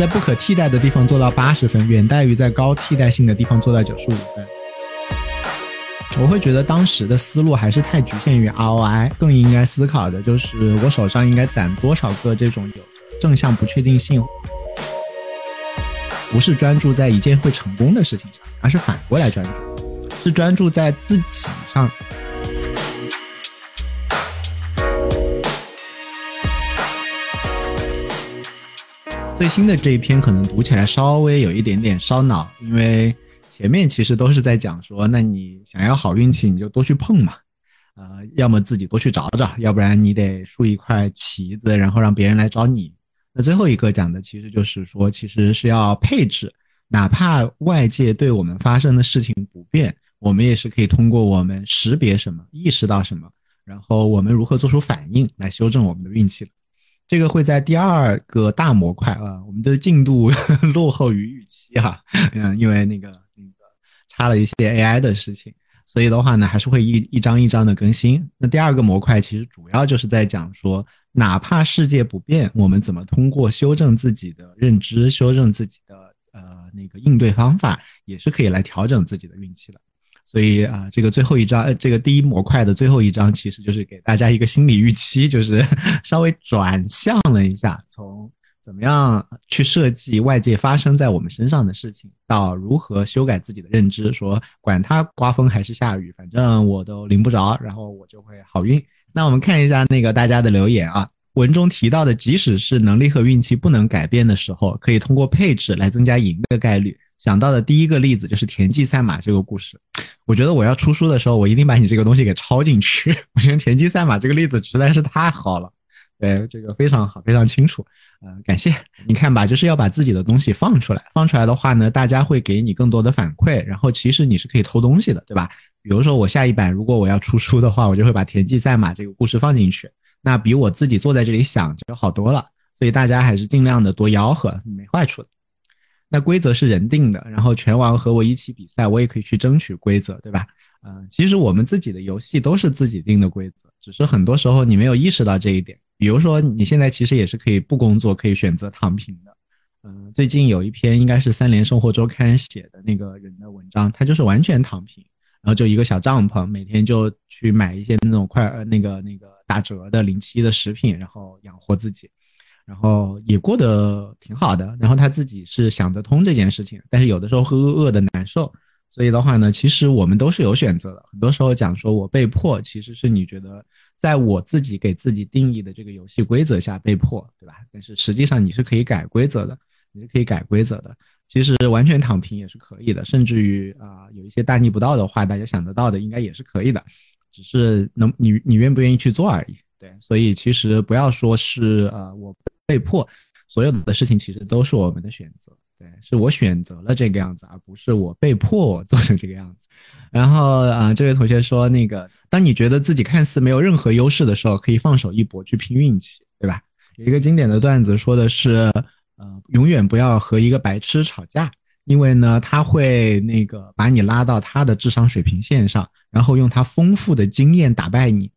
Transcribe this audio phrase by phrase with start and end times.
[0.00, 4.46] 在不可替代的地方做到八十分，远大于在高替代性的地方做到九十五分。
[6.18, 12.82] 我会觉得当时的思路还是太局限于 ROI，更应该思考的就是我手上应该攒多少个这种有
[13.20, 14.24] 正向不确定性，
[16.30, 21.90] 不是专注在一件会成功的事情上，而是反过来专注，是专注在自己上。
[29.40, 33.12] 最新的这一篇可能读起来稍微有一点点烧脑，因为
[33.48, 37.32] 前面其实都是在讲说，那你想要好运气，你就多去碰嘛，
[37.96, 42.92] 呃，要么自己多去找找，要不然你得竖一块旗子，然后让别人来找你。
[43.32, 46.52] 那最后一个讲的其实就是说，其实是要配置，
[46.86, 53.26] 哪怕外界对我们发生的事情不变，我们也是可以通过我们识别什么，意识到什么，
[53.64, 56.50] 然后我们如何做出反应来修正我们的运气的。
[57.10, 60.30] 这个会在第二个大模块啊，我们的进度
[60.72, 62.00] 落后于预期哈，
[62.34, 63.64] 嗯，因为那个那个
[64.08, 65.52] 差了一些 AI 的事情，
[65.86, 68.24] 所以的话呢，还是会一一张一张的更新。
[68.38, 79.80] 那第二个模块其实主要就是在讲说，哪怕世界不变，我们怎么通过修正自己的认知，修正自己的呃那个应对方法，也是可以来调整自己的运气的。
[80.26, 85.66] 所以啊，这个最后一章，这个第一模块的最后一章，其实就是给大家一个心理预期，就是
[86.04, 88.30] 稍微转向了一下，从
[88.62, 98.80] 怎么样去设计外界发生在我们身上的事情，到如何修改自己的认知，说管它刮风还是下雨，反正我都淋不着，然后我就会好运。
[99.12, 106.96] 那我们看一下那个大家的留言啊，文中提到的，即使是能力和运气不能改变的时候，可以通过配置来增加赢的概率。
[107.20, 109.78] 想到的第一个例子就是田忌赛马这个故事，
[110.24, 113.14] 我觉得我要出书的时候，我一定把你这个东西给抄进去。
[113.34, 115.70] 我觉得田忌赛马这个例子实在是太好了，
[116.18, 117.84] 对这个非常好，非常清楚，
[118.22, 118.74] 呃，感谢。
[119.06, 125.46] 你看吧，就是要把自己的东西放出来，放出来的话呢，大家会给你更多的反馈，然后其实你是可以偷东西的，对吧？
[125.82, 129.90] 比如说我下一版如果我要出书的话，我就会把田忌赛马这个故事放进去，
[130.22, 132.46] 那比我自己坐在这里想就好多了。
[132.78, 135.28] 所以大家还是尽量的多吆喝，没坏处的。
[136.12, 140.46] 那规则是人定的，然后拳王和我一起比赛，我也可以去争取规则，对吧？
[140.82, 145.78] 嗯，其实我们自己的游戏都是自己定的规则，只是很多时候你没有意识到这一点。
[145.96, 149.36] 比如说，你现在其实也是可以不工作，可以选择躺平的。
[149.82, 155.04] 嗯，最近有一篇应该是三联生活周刊写的那个人的文章，他就是完全躺平，
[155.42, 162.10] 然后就一个小帐篷，每天就去买一些那种快呃那个那个打折的零七的食品，然后养活自己。
[162.66, 168.52] 然后也过得挺好的，然后他自己是想得通这件事情，但是有的时候会饿的难受，
[168.90, 171.02] 所以的话呢，其实我们都是有选择的。
[171.10, 173.64] 很多时候讲说我被迫，其实是你觉得
[173.96, 177.54] 在我自己给自己定义的这个游戏规则下被迫，对吧？
[177.72, 179.58] 但是实际上你是可以改规则的，
[179.90, 180.96] 你是可以改规则的。
[181.26, 186.84] 其实完全躺平也是可以的，甚至于啊有一些大逆不道的话，大家想得到的应该也是可以的，
[187.32, 189.56] 只是能你你愿不愿意去做而已。
[189.78, 192.36] 对，所以其实不要说是呃我。
[192.70, 193.08] 被迫，
[193.48, 195.50] 所有的事情其实都是我们的选择。
[195.76, 199.66] 对，是我选择了这个样子，而不是我被迫我做成这个样子。
[200.12, 206.62] 然后啊，这位同学说，那个当你觉得自己看似没有任何优势的时候，可以放手一搏去拼运气，对吧？
[206.96, 208.70] 有一个经典的段子说的是，
[209.16, 211.50] 呃，永远不要和一个白痴吵架，
[211.86, 218.30] 因为呢，他会那个把你拉到他的智商水平线上，然后用他丰富的经验打败你。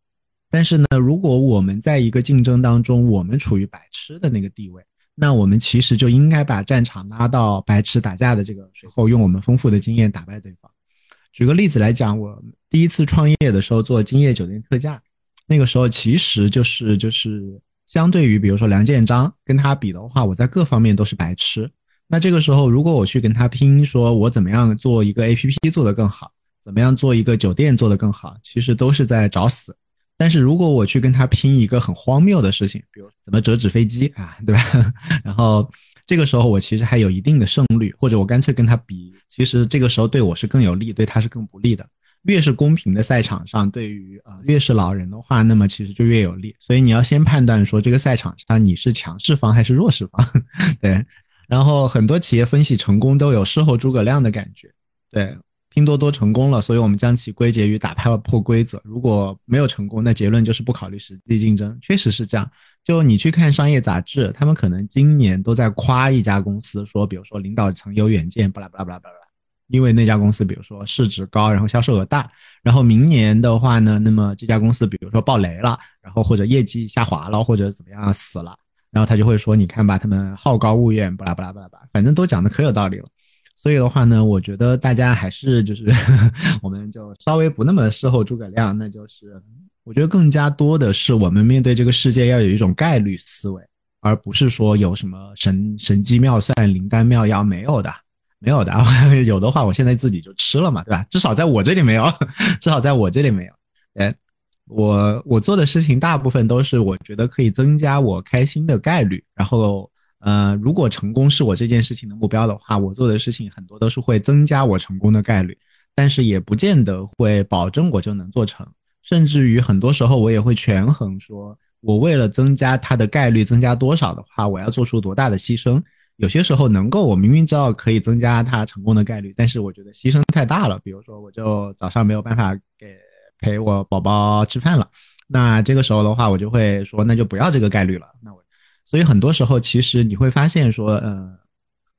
[0.54, 4.84] 但是呢，如果我们在一个竞争当中，我们处于白痴的那个地位，
[5.16, 10.70] 那我们其实就应该把战场拉到白痴打架的这个时候，用我们丰富的经验打败对方。
[11.32, 15.02] 举个例子来讲，我第一次创业的时候做金叶酒店特价，
[15.48, 21.68] 那个时候其实就是就是相对于比如说梁建章跟他比的话，我在各方面都是白痴。
[22.06, 26.30] 那这个时候如果我去跟他拼，说我怎么样做一个 APP 做得更好，
[26.62, 29.76] 怎么样做一个酒店做得更好，其实都是在找死。
[30.16, 34.94] 但是如果我去跟他拼一个很荒谬的事情，比如怎么折纸飞机啊，对吧？
[35.24, 35.68] 然后
[36.06, 41.86] 这个时候我其实还有一定的胜率，或者我干脆跟他比，其实这个时候对我是更有利，对他是更不利的。
[42.22, 46.56] 越是公平的赛场上，对于啊越是老人的话，那么其实就越有利。
[46.58, 50.26] 所以你要先判断说这个赛场上你是强势方还是弱势方，
[50.80, 51.04] 对。
[51.46, 54.72] 然后很多企业分析成功都有事后诸葛亮的感觉，
[55.10, 55.36] 对。
[55.74, 58.80] 拼多多成功了，所以我们将其归结于打破破规则。
[58.84, 61.76] 如果没有成功，那结论就是不考虑实际竞争。
[61.82, 62.48] 确实是这样。
[62.84, 69.16] 就你去看商业杂志，他们可能今年都在夸一家公司，说比如说领导层有远见，巴拉巴拉巴拉巴拉，
[69.66, 72.30] 因为那家公司比如说市值高，然后销售额大。
[72.62, 78.56] 然后明年的话呢，那么这家公司比如说爆雷了，然后或者业绩下滑了，或者怎么样死了。
[78.92, 83.08] 然后他就会说，你看吧，他们好高骛远，巴拉巴拉巴拉巴拉，反正都讲的可有道理了。
[83.56, 85.86] 所以的话呢，我觉得大家还是就是，
[86.60, 89.40] 我们就稍微不那么事后诸葛亮，那就是
[89.84, 93.62] 我觉得更加多的是我们面对这个世界要有一种概率思维，
[94.00, 97.94] 而不是说有什么神神机妙算、灵丹妙药没有的，
[98.38, 98.72] 没有的，
[99.24, 101.06] 有的话我现在自己就吃了嘛，对吧？
[101.08, 102.04] 至少在我这里没有，
[102.60, 103.52] 至少在我这里没有。
[103.94, 104.12] 哎，
[104.66, 109.90] 我我做的事情大部分都是我觉得可以增加我开心的概率，然后。
[110.24, 115.54] 呃，如果成功是我这件事情的目标的话，我做的事情很多都是会增加我成功的概率，
[115.94, 118.66] 但是也不见得会保证我就能做成，
[119.02, 125.82] 甚至于很多时候我也会权衡，说我为了增加它的概率增加多少的话，我要做出多大的牺牲。
[126.16, 130.78] 有些时候能够，我明明知道可以增加它成功的概率，但是我觉得牺牲太大了。
[130.82, 132.96] 比如说，我就早上没有办法给
[133.40, 134.88] 陪我宝宝吃饭了，
[135.26, 138.06] 那这个时候的话，我就会说，那就不要这个概率了。
[138.22, 138.42] 那我。
[138.84, 141.36] 所以很多时候，其实你会发现说，嗯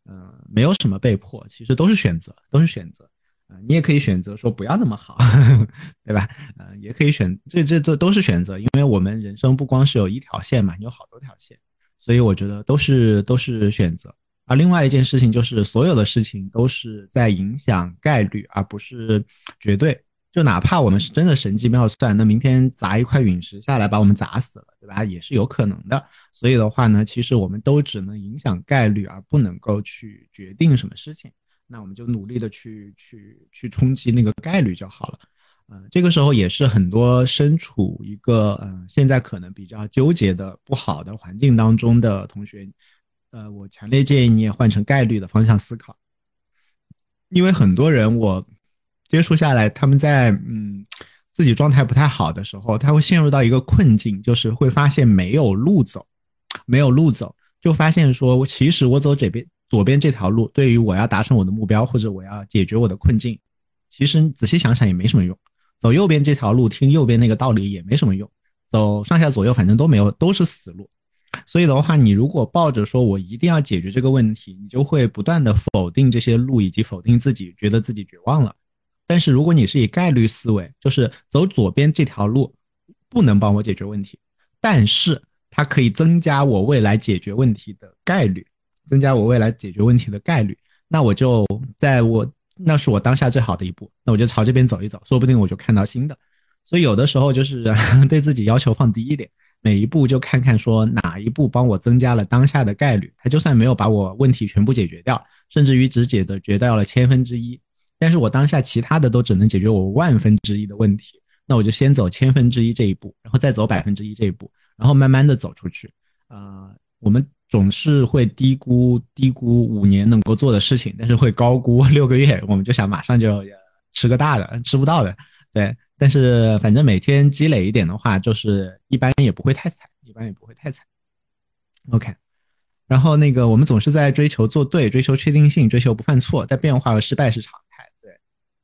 [0.06, 3.10] 嗯，没有什么被迫，其实都是选择，都是选择。
[3.48, 5.18] 啊，你也可以选择说不要那么好，
[6.04, 6.28] 对吧？
[6.58, 11.58] 呃，也可以选，这这这都是选择，因为我们人生不光是有一条线嘛，有好多条线，
[12.00, 14.14] 所以我觉得都是都是选择。
[14.46, 19.26] 而另外一件事情就是，所有的事情都是在影响概率，而不是
[19.60, 20.05] 绝对。
[20.36, 25.02] 就哪怕我们是真的神机妙算，那明天砸一块陨石下来把我们砸死了，对吧？
[25.06, 26.06] 也是有可能的。
[26.34, 31.32] 所以的话呢，其实我们都只能影响概率，而不能够去决定什么事情。
[31.68, 35.20] 那我们就努力的去去去冲击那个概率就好了。
[35.70, 42.70] 嗯，这个时候也是很多身处一个嗯现在可能比较纠结的不好的环境当中的同学，
[43.32, 45.96] 呃，我强烈建议你也换成概率的方向思考，
[47.30, 48.46] 因为很多人我。
[49.07, 50.86] 接触下来，他们在嗯
[51.34, 56.06] 自己状态不太好的时候，他会陷入到一个困境，就是会发现没有路走，
[56.66, 63.38] 没有路走，就发现说，其实我走这边左边这条路，对于我要达成我的目标或者我要解决我的困境，
[63.90, 65.38] 其实仔细想想也没什么用。
[65.80, 68.30] 走右边这条路，听右边那个道理也没什么用。
[68.69, 70.90] 走上下左右，反正都没有，都是死路。
[71.46, 78.56] 所以的话，你如果抱着说我一定要解决这个问题，你就会不断的否定这些路，以及否定自己，觉得自己绝望了。
[79.07, 82.54] 但是如果你是以概率思维，就是走左边这条路，
[83.10, 84.18] 不能帮我解决问题，
[84.60, 88.46] 但是它可以增加我未来解决问题的概率，
[88.88, 90.57] 增加我未来解决问题的概率，
[90.88, 91.46] 那我就
[91.78, 96.18] 在我那是我当下最好的一步，那我就朝这边走一走，说不定我就看到新的。
[96.63, 97.63] 所以有的时候就是
[98.10, 99.30] 对自己要求放低一点，
[99.62, 107.62] 每一步就看看说哪一步帮我增加了当下的概率，它就算没有把我问题全部解决掉，甚至于只解决掉了千分之一。
[107.98, 115.90] 但是我当下其他的都只能解决我万分之一的问题，那我就先走千分之一这一步，然后再走百分之一这一步，然后慢慢的走出去。
[116.28, 123.44] 啊，我们总是会低估低估五年能够做的事情，但是会高估 六个月，我们就想马上就
[123.94, 125.16] 吃个大的，吃不到的。
[125.54, 130.86] 对，但是反正每天积累一点的话，就是一般也不会太惨，一般也不会太惨。
[131.92, 132.14] OK。
[132.88, 137.65] 然后那个，我们总是在追求做对，追求确定性，追求不犯错，但变化和失败是常态。
[137.65, 137.65] 对，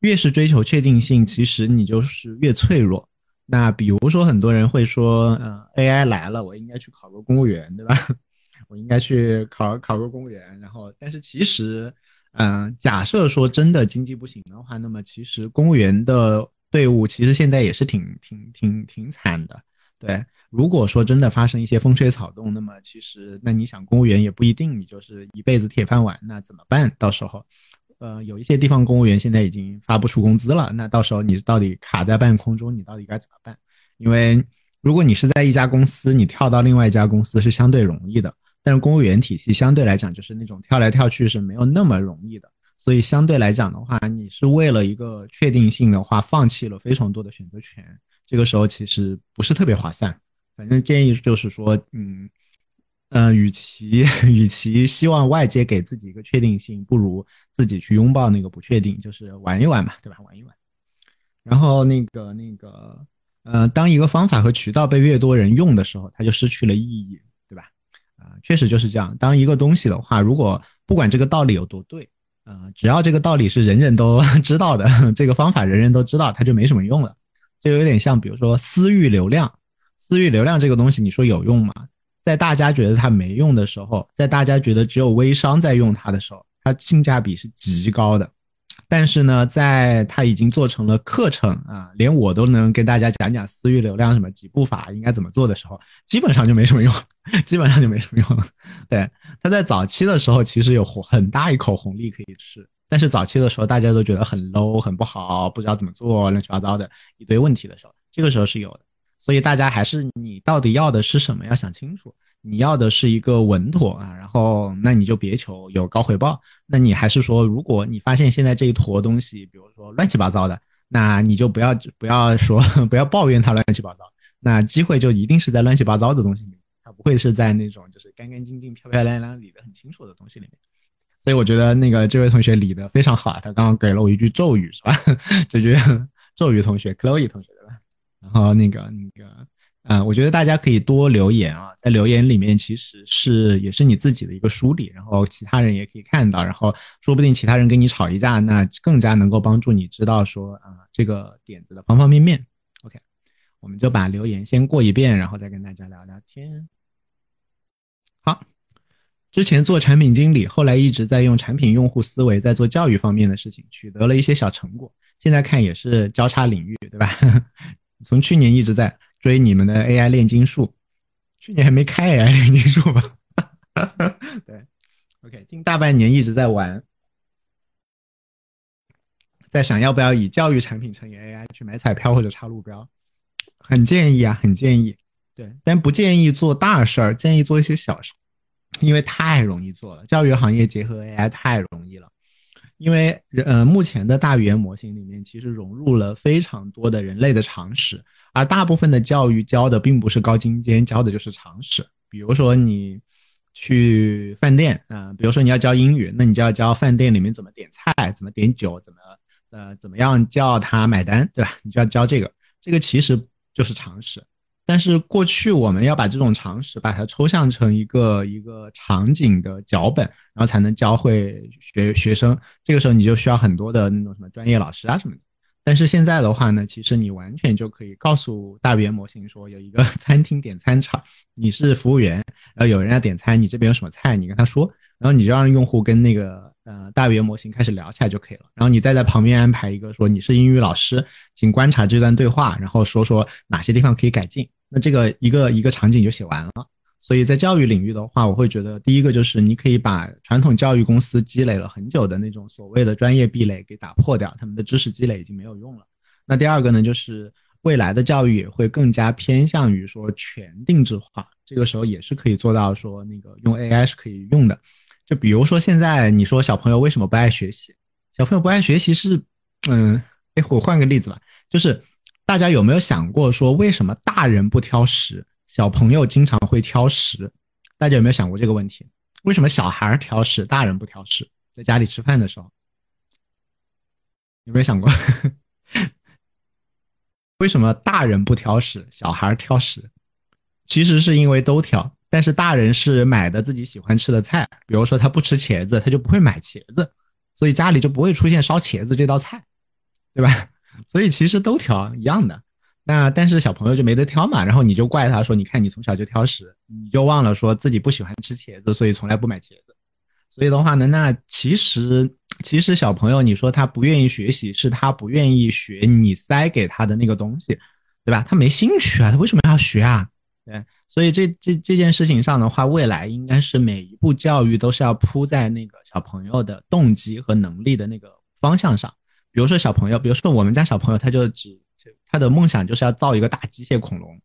[0.02, 3.08] 越是追求确定性，其实你就是越脆弱。
[3.46, 7.96] 那比如说，很多人会说，嗯，AI 来了，我应该去考个公务员，对吧？
[8.70, 10.60] 我应该去考考个公务员。
[10.60, 11.94] 然后，但是其实，
[12.34, 19.62] 嗯，假设说真的经济不行的话，那么其实公务员的队伍其实现在也是挺挺挺挺惨的。
[20.00, 20.24] 对。
[20.50, 26.94] 如果说真的发生一些风吹草动，那么其实那你想公务员也不一定你就是一辈子铁饭碗，那怎么办？
[26.98, 27.46] 到时候，
[28.02, 33.56] 呃，有一些地方公务员现在已经发不出工资了，那到时候你到底卡在半空中，你到底该怎么办？
[33.98, 34.44] 因为
[34.82, 47.86] 如果你是在一家公司，你跳到另外一家公司是相对容易的，但是公务员体系相对来讲就是那种跳来跳去是没有那么容易的，所以相对来讲的话，你是为了一个确定性的话，放弃了非常多的选择权，
[48.26, 50.20] 这个时候其实不是特别划算。
[50.58, 52.28] 反正建议就是说，嗯，
[53.12, 60.18] 呃，与其与其希望外界给自己一个确定性，不如自己去拥抱那个不确定，就是玩一玩嘛，对吧？
[60.26, 60.56] 玩一玩。
[61.44, 63.06] 然后那个那个，
[63.44, 67.66] 呃，当一个方法和渠道被越多人用的时候，它就失去了意义，对吧？
[68.18, 69.14] 啊，确实就是这样。
[69.20, 72.08] 当一个东西的话，如果不管这个道理有多对，
[72.46, 77.14] 呃，只要这个道理是人人都 知道的，这个方法人人都知道，它就没什么用了。
[77.60, 79.52] 就有点像，比如说私域流量。
[80.00, 81.74] 私域流量这个东西，你说有用吗？
[82.24, 88.30] 在大家觉得它没用的时候，在大家觉得只有微商在用它的时候，它性价比是极高的，
[88.88, 96.94] 但是呢，在它已经做成了课程啊，连我都能跟大家讲讲私域流量什么几步法应该怎么做的时候，基本上就没什么用，
[97.46, 98.46] 基本上就没什么用了。
[98.88, 99.10] 对，
[99.42, 106.88] 它在早期的时候其实有红很大一口红利可以吃，但是早期的时候大家都觉得很 low 很不好，不知道怎么做，乱七八糟的
[107.18, 108.82] 一堆问题的时候，这个时候是有的。
[109.22, 112.12] 所以大家还是你到底要的是什么，要想清楚。
[112.42, 116.42] 你要的是一个稳妥啊，然后那你就别求有高回报。
[116.66, 122.60] 那你还是说，如果你发现现在这一坨东西，比如说乱七八糟的，那你就不要不要说
[122.90, 124.00] 不要抱怨它乱七八糟。
[124.40, 130.58] 那机会就一定是在乱七八糟的东西里面，它不会是在那种就是干干净净、漂漂亮亮、理得很清楚的东西里面。
[131.24, 134.96] 所以我觉得那个这位同学理得非常好，他刚刚给了我一句咒语，是吧？
[135.48, 135.78] 这句
[136.36, 137.50] 咒语同学，Chloe 同学。
[138.22, 139.48] 然后那个那个，
[139.84, 152.46] 啊，我觉得大家可以多留言啊，在留言里面其实是也是你自己的一个梳理，然后其他人也可以看到，然后说不定其他人跟你吵一架，那更加能够帮助你知道说啊这个点子的方方面面。
[152.84, 153.00] OK，
[153.60, 156.70] 我们就把留言先过一遍，然后再跟大家聊聊天。
[158.22, 158.44] 好，
[159.32, 167.10] 之前做产品经理，后来一直在用产品用户思维在做教育方面的事情，取得了一些小成果，现在看也是交叉领域，对吧？
[168.04, 170.74] 从去年一直在追你们的 AI 炼金术，
[171.40, 173.02] 去年还没开 AI 炼金术吧？
[174.46, 174.66] 对
[175.22, 176.84] ，OK，近大半年一直在玩，
[179.50, 182.88] 在想要不要以教育产品乘以 AI 去买彩票或者插路标，
[183.58, 184.96] 很建议啊，很建议。
[185.34, 188.12] 对，但不建议做大事儿，建议做一些小事，
[188.82, 190.06] 因为太容易做了。
[190.06, 192.12] 教育行业结合 AI 太容易了。
[192.82, 201.86] 因为呃，目前的大语言模型里面其实融入了非常多的人类的常识，而大部分的教育教的并不是高精尖，教的就是常识。
[202.10, 203.00] 比如说你
[203.54, 209.00] 去饭店啊，比如说你要教英语，那你就要教饭店里面怎么点菜，怎么点酒，怎么
[209.52, 211.52] 呃怎么样叫他买单，对吧？
[211.62, 213.16] 你就要教这个，这个其实
[213.54, 214.24] 就是常识。
[214.72, 222.40] 但是过去我们要把这种常识把它抽象成一个一个场景的脚本，然后才能教会学学生。
[222.64, 225.22] 这个时候你就需要很多的那种什么专业老师啊什么的。
[225.66, 231.04] 但是现在的话呢，其实你完全就可以告诉大语言模型说，有一个 餐厅点餐场，
[231.36, 232.24] 你是服务员，
[232.56, 238.46] 然后有人要点餐，你这边有什么菜，你跟他说，然后你就让用户跟那个呃大语言模型开始聊起来就可以了。
[238.56, 244.50] 然后你再在旁边安排一个说你是英语老师，请观察这段对话，然后说说哪些地方可以改进。
[244.72, 246.52] 那这个一个一个场景就写完了。
[247.04, 255.86] 所以在教育领域的话，我会觉得第一个就是你可以把传统教育公司积累了很久的那种所谓的专业壁垒给打破掉，他们的知识积累已经没有用了。
[256.26, 264.58] 那第二个呢，就是未来的教育也会更加偏向于说全定制化，这个时候也是可以做到说那个用 AI 是可以用的。
[265.06, 267.74] 就比如说现在你说小朋友为什么不爱学习？
[268.16, 269.22] 小朋友不爱学习是，
[269.68, 270.02] 嗯，
[270.36, 271.84] 哎，我换个例子吧，就是
[272.32, 275.28] 大家有没有想过说为什么大人不挑食？
[275.48, 277.30] 小朋友经常会挑食，
[277.78, 278.88] 大家有没有想过这个问题？
[279.24, 281.28] 为什么小孩挑食，大人不挑食？
[281.58, 282.50] 在家里吃饭的时候，
[284.46, 284.90] 有没有想过？
[287.40, 289.92] 为什么大人不挑食，小孩挑食？
[290.66, 296.94] 其实是因为都挑，但是大人是买的自己喜欢吃的菜，比如说他不吃茄子，他就不会买茄子，
[297.36, 299.44] 所以家里就不会出现烧茄子这道菜，
[300.14, 300.48] 对吧？
[300.88, 302.42] 所以其实都挑一样的。
[302.84, 309.76] 那但是小朋友就没得挑嘛，然后你就怪他说，你看你从小就挑食，你就忘了说自己不喜欢吃茄子，所以从来不买茄子。
[310.32, 312.12] 所以的话呢，那其实
[312.44, 317.58] 其实小朋友你说他不愿意学习，是他不愿意学你塞给他的那个东西，
[318.04, 318.24] 对吧？
[318.28, 320.08] 他没兴趣啊，他为什么要学啊？
[320.44, 328.10] 对，所以这这这件事情上的话，未来应该是每一步教育都是要铺在那个小朋友的动机和能力的那个
[328.40, 328.92] 方向上。
[329.32, 331.60] 比如说小朋友，比如说我们家小朋友，他就只。
[332.14, 334.22] 他的梦想就是要造一个大机械恐龙，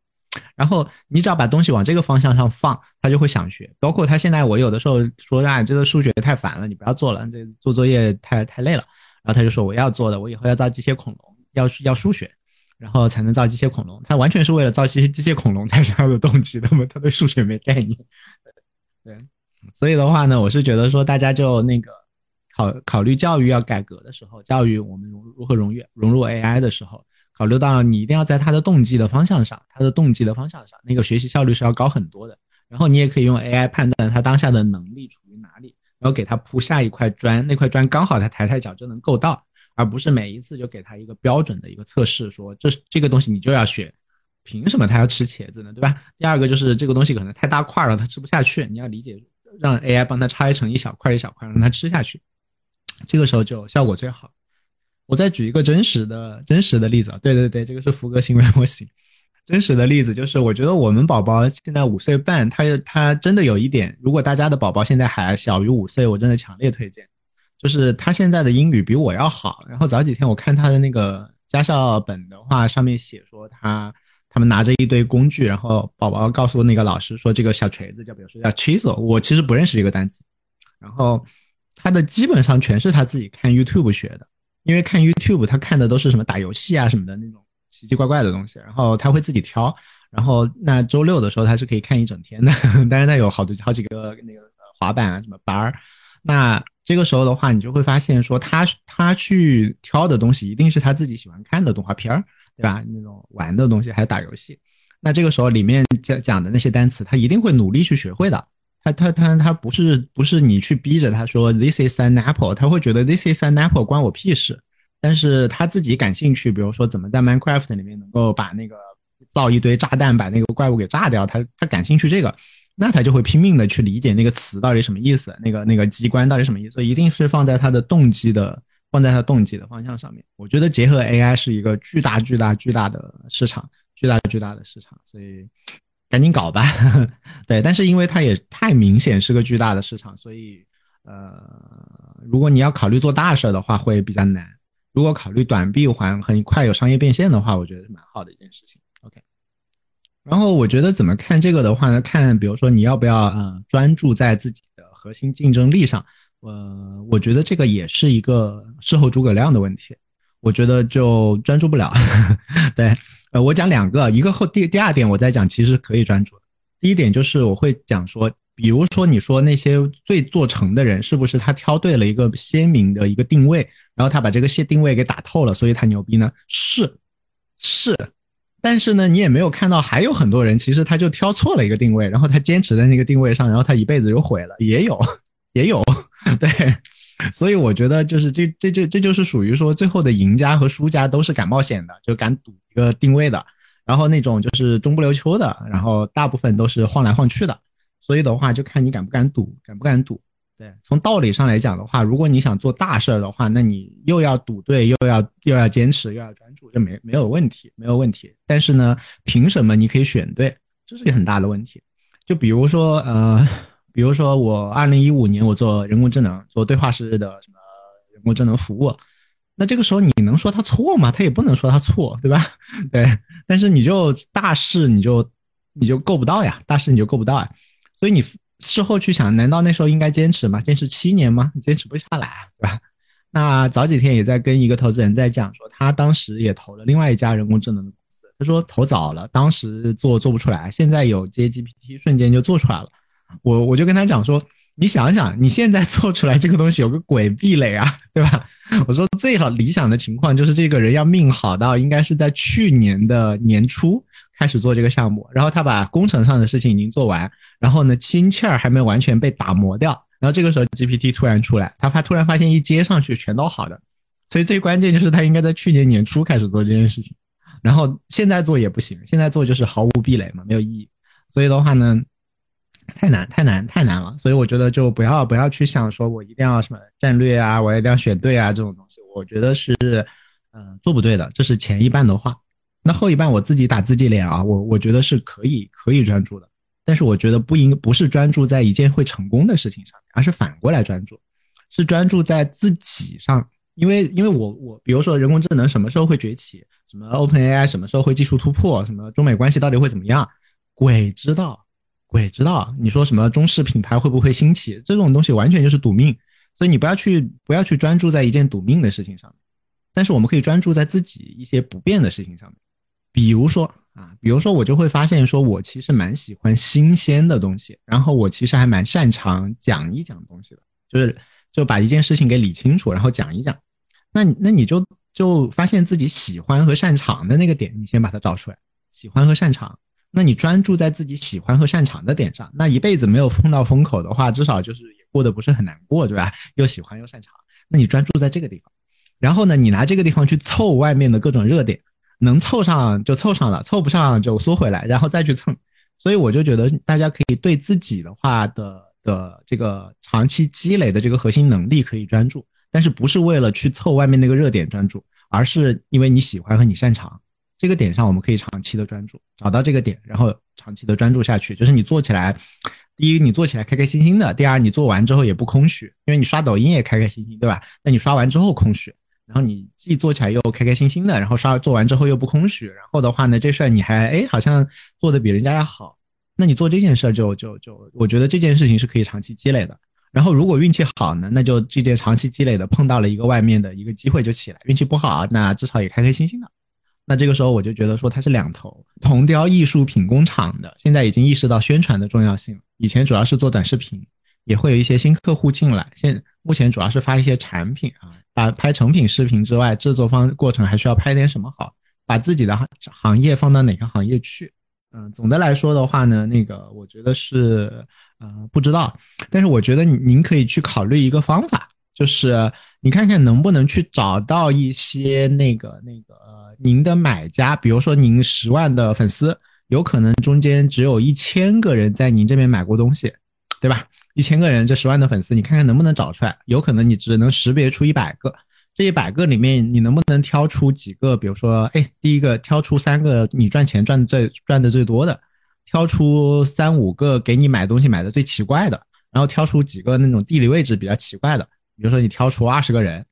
[0.56, 3.72] 然后你只要把东西往这个方向上放，他就会想学。
[3.78, 8.82] 包括他现在，我有的时候说啊，这个数学太烦了，你不要做了，这做作业太太累了。
[9.22, 12.28] 然后他就说我要做的，我以后要造机械恐龙，要要数学，
[12.76, 14.02] 然后才能造机械恐龙。
[14.02, 17.96] 他完全是为了造机械机械恐龙才是他的动机，那么他对数学没概念。
[19.04, 19.16] 对，
[19.76, 21.92] 所以的话呢，我是觉得说大家就那个
[22.56, 27.04] 考考虑教育要改革的时候，教育我们如如何融入融入 AI 的时候。
[27.38, 32.38] 考虑到你一定要在他的动机的方向上，他的动机的方向上，那个学习效率是要高很多的。
[32.66, 39.44] 然后你也可以用 AI 判断他当下的能力处于哪里，然后给他铺下一块砖，那块砖刚好他抬抬脚就能够到，
[39.74, 43.92] 而不是每一次就给他一个标准的一个测试，说这这个东西你就要学，
[44.42, 45.74] 凭什么他要吃茄子呢？
[45.74, 46.02] 对吧？
[46.16, 49.22] 第二个就是这个东西可能太大块了，他吃不下去，你要理解，
[49.60, 52.18] 让 AI 帮他拆成一小块一小块让他吃下去，
[53.06, 54.30] 这个时候就效果最好。
[55.06, 58.88] 我再举一个真实的真实的例子啊，对对对，这个是福格行为模型。
[59.44, 67.08] 真实的例子就是，我觉得我们宝宝现在五岁半，他他真的有一点，如果大家的宝宝现在还小于五岁，我真的强烈推荐，
[67.56, 69.64] 就是他现在的英语比我要好。
[69.68, 73.94] 然后早几天我看他的那个家校本的话，上面写说他
[74.28, 80.22] 他们拿着一堆工具，然后宝宝告诉那个老师说这个小锤子叫，比如说叫 chisel，我其实不认识这个单词，
[80.80, 81.24] 然后
[81.76, 84.26] 他的基本上全是他自己看 YouTube 学的，
[84.64, 87.40] 因为看 YouTube 他看的都是什么打游戏啊什么的那种。
[87.68, 89.74] 奇奇怪怪的东西，然后他会自己挑，
[90.10, 92.50] 然后那周六的时候他是可以看一整天的，
[92.88, 94.40] 但是他有好多好几个那个
[94.78, 95.74] 滑板啊什么班儿，
[96.22, 102.24] 那这个时候的话，你就会发现说他他去挑的东西一定是他自己喜欢看的动画片儿，
[102.56, 102.82] 对吧？
[102.88, 104.58] 那种玩的东西还有打游戏，
[105.00, 108.42] 那这个时候里面讲讲的那些单词，他一定会努力去学会的，
[108.92, 114.60] 他他他他不是不是你去逼着他说 this is an apple，他会觉得 this is an apple 关我屁事。
[115.00, 118.76] 但是他自己感兴趣，比如说怎么在 Minecraft 里面能够把那个
[119.30, 122.34] 造一堆炸弹，把那个怪物给炸掉，他他感兴趣这个，
[122.74, 130.24] 那他就会拼命的去理解那个词到底什么意思，那个那个机关到底什么意思，一定是放在他的动机的，放在他动机的方向上面。
[130.36, 135.46] 我觉得结合 AI 是一个巨大巨大巨大的市场，巨大巨大的市场，所以
[136.08, 136.64] 赶紧搞吧。
[137.46, 140.64] 对，但是因为它也太明显是个巨大的市场，所以
[141.04, 141.42] 呃，
[142.24, 144.48] 如果你要考虑做大事的话，会比较难。
[144.92, 148.80] 如果考虑短闭环很快有商业变现的话，我觉得是蛮好的一件事情。
[149.02, 149.20] OK，
[150.22, 152.00] 然后我觉得怎么看这个的话呢？
[152.00, 156.04] 看比如说你要不要呃专注在自己的核心竞争力上，
[156.40, 159.94] 呃，我觉得这个也是一个事后诸葛亮的问题。
[160.40, 161.92] 我觉得就专注不了。
[162.76, 162.96] 对，
[163.40, 166.36] 我讲两个，一个后第第二点我再讲，其实可以专注。
[166.80, 168.30] 第一点就是我会讲说。
[168.58, 176.32] 比如说，你说那些最做成的人，是不是他挑对了一个鲜明的一个定位，然后他把这个线定位给打透了，所以他牛逼呢？
[176.48, 176.96] 是，
[177.58, 177.94] 是，
[178.62, 184.98] 但是呢，你也没有看到还有很多人，其实他就挑错了一个定位，然后他坚持在那个定位上，然后他一辈子就毁了，也有，
[185.52, 185.84] 也有，
[186.40, 186.48] 对，
[187.32, 193.44] 所以我觉得就是这这这这就是属于说最后的赢家和输家都是敢冒险的，就敢赌一个定位的，
[193.84, 197.58] 然后那种就是中不溜秋的，然后大部分都是晃来晃去的。
[198.00, 200.20] 所以的话，就看你敢不敢赌，敢不敢赌。
[200.58, 208.32] 对，从道理上来讲的话，如果你想做大事儿的话，那你又要赌对，又要又要坚持，又要专注，这没没有问题，没有问题。
[208.46, 210.56] 但是呢，凭什么你可以选对？
[210.86, 211.82] 这是一个很大的问题。
[212.24, 213.46] 就比如说，呃，
[213.96, 217.56] 比如说我二零一五年我做人工智能，做对话式的什么
[218.12, 218.94] 人工智能服务，
[219.54, 221.10] 那这个时候你能说他错吗？
[221.10, 222.44] 他也不能说他错，对吧？
[222.92, 225.26] 对，但是你就大事你就
[225.72, 227.50] 你就够不到呀，大事你就够不到呀。
[227.98, 228.22] 所以你
[228.60, 230.60] 事后去想，难道那时候应该坚持吗？
[230.60, 231.50] 坚持七年吗？
[231.62, 232.78] 坚持不下来，对吧？
[233.30, 242.90] 那早几天也在跟一个投资人在讲，说他当时也投了另外一家人工智能的公司，他说投早了，当时做做不出来，现在有接 GPT，瞬间就做出来了。
[243.42, 244.42] 我我就跟他讲说，
[244.74, 248.48] 你想想，你现在做出来这个东西有个鬼壁垒啊，对吧？
[248.86, 254.04] 我说最好理想的情况就是这个人要命好到应该是在去年的年初。
[254.38, 263.80] 开始做这个项目，然后他把工程上的事情已经做完，然后呢，心气儿还没完全被打磨掉，然后这个时候 GPT 突然出来，他发突然发现一接上去全都好的，
[264.28, 267.16] 所以最关键就是他应该在去年年初开始做这件事情，
[267.62, 270.86] 然后现在做也不行，现在做就是毫无壁垒嘛，没有意义，
[271.32, 271.98] 所以的话呢，
[272.94, 279.74] 太难太难太难了，所以我觉得就不要不要去想说我一定要什么战略啊，我一定要选对啊这种东西，我觉得是
[280.52, 282.36] 嗯做不对的，这是前一半的话。
[282.82, 286.48] 那后一半我自己打自己脸啊，我我觉得是可以可以专注的，
[286.84, 291.18] 但是我觉得不应不是专注在一件会成功的事情上面，而是反过来专注，
[291.68, 293.44] 是专注在自己上，
[293.74, 300.28] 因为因为我我比如说人工智能什么时候会崛起，什么 OpenAI 什么时候会技术突破，什么中美关系到底会怎么样，
[300.72, 301.65] 鬼知道，
[302.16, 306.16] 鬼知道，你说什么中式品牌会不会兴起，这种东西完全就是赌命，
[306.54, 309.38] 所以你不要去不要去专注在一件赌命的事情上面，
[309.92, 312.56] 但是我们可以专注在自己一些不变的事情上面。
[313.12, 321.14] 比如说啊，比如说我就会发现，说我其实蛮喜欢新鲜的东西，然后我其实还蛮擅长讲一讲东西的，就是
[321.52, 323.54] 就把一件事情给理清楚，然后讲一讲。
[324.10, 328.56] 那那你就就发现自己喜欢和擅长的那个点，你先把它找出来，
[328.90, 329.78] 喜欢和擅长。
[330.16, 336.32] 那你专注在自己喜欢和擅长的点上，那一辈子没有碰到风口的话，至少就是也过得不是很难过，对吧？
[336.54, 337.34] 又喜欢又擅长，
[337.68, 338.72] 那你专注在这个地方，
[339.18, 341.78] 然后呢，你拿这个地方去凑外面的各种热点。
[342.18, 345.54] 能凑上就凑上了，凑不上就缩回来，然后再去蹭。
[345.98, 357.20] 所以我就觉得大家可以对自己的话的的这个长期积累的这个核心能力可以专注，但是不是为了去凑外面那个热点专注，而是因为你喜欢和你擅长
[357.58, 361.54] 这个点上，我们可以长期的专注，找到这个点，然后长期的专注下去。
[361.54, 362.36] 就是你做起来，
[362.96, 367.62] 第一你做起来开开心心的，第二你做完之后也不空虚，因为你刷抖音也开开心心，对吧？
[367.82, 368.94] 那你刷完之后空虚，
[369.26, 374.66] 然后你既做起来又开开心心的，然后刷做完之后又不空虚，然后的话呢，这事儿你还哎好像
[375.00, 375.96] 做的比人家要好，
[376.36, 379.78] 那你做这件事就就就，我觉得这件事情是可以长期积累的。
[380.12, 386.50] 然后，如果运气好呢，那就这件长期积累的碰到了一个外面的一个机会就起来；运气不好，那至少也开开心心的。
[387.06, 392.60] 那这个时候我就觉得说它是两头，铜雕艺术品工厂的现在已经意识到宣传的重要性。
[392.78, 394.04] 以前主要是做短视频，
[394.44, 395.86] 也会有一些新客户进来。
[395.94, 401.72] 现目前主要是发一些产品啊，把拍成品视频之外，制作方过程还需要拍点什么好，
[402.04, 404.52] 把自己的行行业放到哪个行业去。
[404.92, 407.70] 嗯，总的来说的话呢，那个我觉得是，
[408.18, 408.98] 呃，不知道，
[409.30, 416.14] 但是我觉得您可以去考虑一个方法，就是你看看能不能去找到一些那个那个
[416.58, 419.36] 您的买家，比如说您十万的粉丝，
[419.68, 423.10] 有可能中间只有一千个人在您这边买过东西，
[423.62, 423.82] 对吧？
[424.14, 426.36] 一千个人这十万的粉丝，你看看能不能找出来？
[426.44, 428.34] 有可能你只能识别出一百个。
[428.74, 431.16] 这一百个里面，你能不能挑出几个？
[431.16, 435.18] 比如说，哎，第一个挑出三个你赚钱赚最赚的最多的，
[435.64, 441.48] 挑出三五个给你买东西买的最奇怪的，然后挑出几个那种地理位置比较奇怪的。
[441.76, 443.04] 比如说，你挑出二十个人，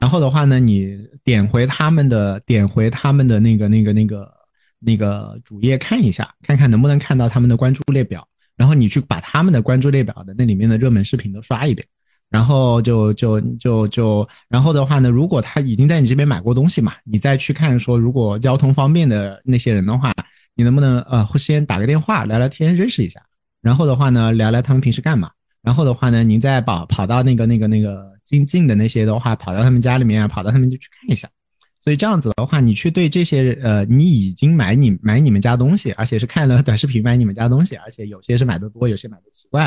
[0.00, 4.32] 然后的话呢，你点回他们的点回他们的那个那个那个
[4.78, 11.86] 那个主页看一下，看看能不能看到他们的关注列表，然后你去把他们的关注列表的那里面的热门视频都刷一遍。
[12.30, 20.12] 然后就就就就，然后的话呢，如果他已经在你这边买过东西嘛，你再去看说，如果交通方便的那些人的话，
[20.56, 23.20] 你能不能呃先打个电话聊聊天，认识一下？
[23.60, 25.30] 然后的话呢，聊聊他们平时干嘛？
[25.64, 31.28] 然后的话呢，您再跑跑到那个那个那个近近的那些的话，跑到他们家里面，跑到他们就去看一下。
[31.82, 39.64] 所以这样子的话，你去对这些呃，你已经买你买你们家东西，而且是看了短视频买你们家东西，而且有些是买的多，有些买的奇怪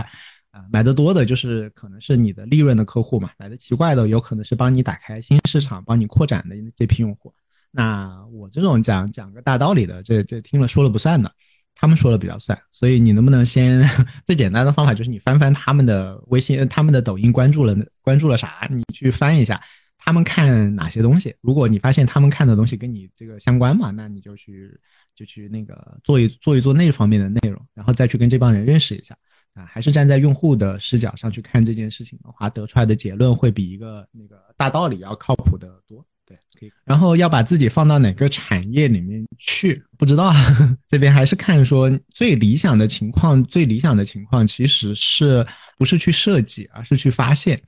[0.51, 0.63] 啊。
[0.71, 7.33] 买的多的就是可能是你的利润的客户嘛，买的奇怪的有可能是帮你打开新市场、帮你扩展的这批用户。
[7.71, 11.31] 那我这种讲讲个大道理的，这这听了说了不算的，
[11.79, 12.57] 他们说了比较算。
[12.71, 13.81] 所以你能不能先
[14.25, 19.61] 最简单的方法就是你翻翻他们的微信、他们的抖音关注了关注了啥，你去翻一下
[19.97, 21.35] 他们看哪些东西。
[21.41, 24.77] 如果你发现他们看的东西跟你这个相关嘛，那你就去
[25.15, 29.15] 就去那个做一做一做那方面的内容，然后再去跟这帮人认识一下。
[29.53, 36.05] 啊，还是站在用户的视角上去看这件事情的话，得出来的结论会比一个那个大道理要靠谱的多。
[36.27, 36.71] 对，可以。
[36.83, 40.33] 然后要把自己放到哪个产业里面去，不知道。
[40.89, 45.45] 这边还是看说最理想的情况，最理想的情况其实是
[45.77, 47.59] 不是去设计，而是去发现。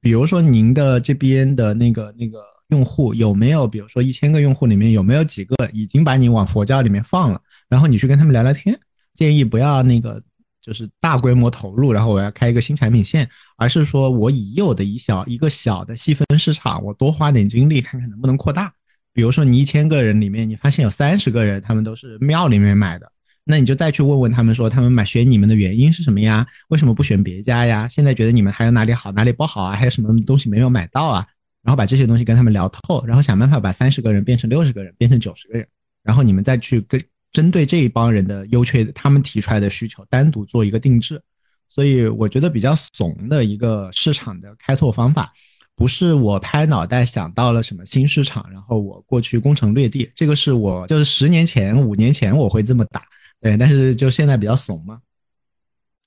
[0.00, 8.78] 比如说您的这边的那个那个用户有没有，比如说一千个用户里面有没有几个已经把你往佛教里面放了，然后你去跟他们聊聊天，
[9.14, 10.22] 建议不要那个。
[10.66, 18.72] 就是大规模投入，然后我要开一个新产品线，而是说我已有的一小一个小的细分市场，我多花点精力看看能不能扩大。
[19.12, 23.08] 比如说你一千个人里面，你发现有三十个人他们都是庙里面买的，
[23.44, 26.44] 那你就再去问问他们说，他们买选你们的原因是什么呀？
[26.66, 27.86] 为什么不选别家呀？
[27.86, 29.76] 现在觉得你们还有哪里好，哪里不好啊？
[29.76, 31.24] 还有什么东西没有买到啊？
[31.62, 35.68] 然后把这些东西跟他们聊透，然后想办法把三十个人变成六十个人，变成九十个人，
[36.02, 37.00] 然后你们再去跟。
[37.32, 41.20] 针对这一帮人的优缺，他们提出来的需求，单独做一个定制，
[41.68, 45.32] 所以我觉得比较怂的一个市场的开拓方法，
[45.74, 53.04] 不是我拍脑袋想到了什么新市场，然后我过去攻城略地，这个是我就是十年前、五年前我会这么打，
[53.40, 54.98] 对，但是就现在比较怂嘛。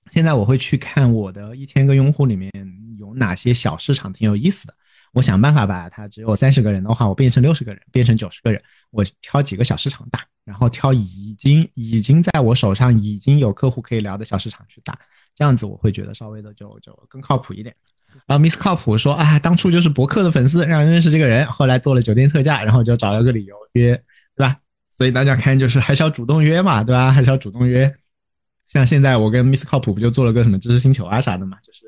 [0.10, 2.52] 现在我会去看我的一千个用户里面
[2.98, 4.74] 有哪些小市场挺有意思的，
[5.14, 10.26] 我想办法把它只有三十个人的话，我变成六十个人，变成九十个人，我挑几个小市场打。
[10.50, 14.98] 然后挑已经已经在我手上已经有客户可以聊的小市场去打，
[15.36, 17.76] 这样子我会觉得稍微的就就更靠谱一点。
[18.26, 23.96] 然后 Miss 靠谱说啊，当初就是博客的粉丝，让认识这个人，后来做了酒店特价，然后就找了个理由约，
[24.36, 24.58] 对吧？
[24.90, 27.12] 所以大家看就是还是要主动约嘛，对吧？
[27.12, 27.94] 还是要主动约。
[28.66, 31.82] 像现在我跟 Miss 靠谱不就做了个什么知识星球啊啥的嘛，就是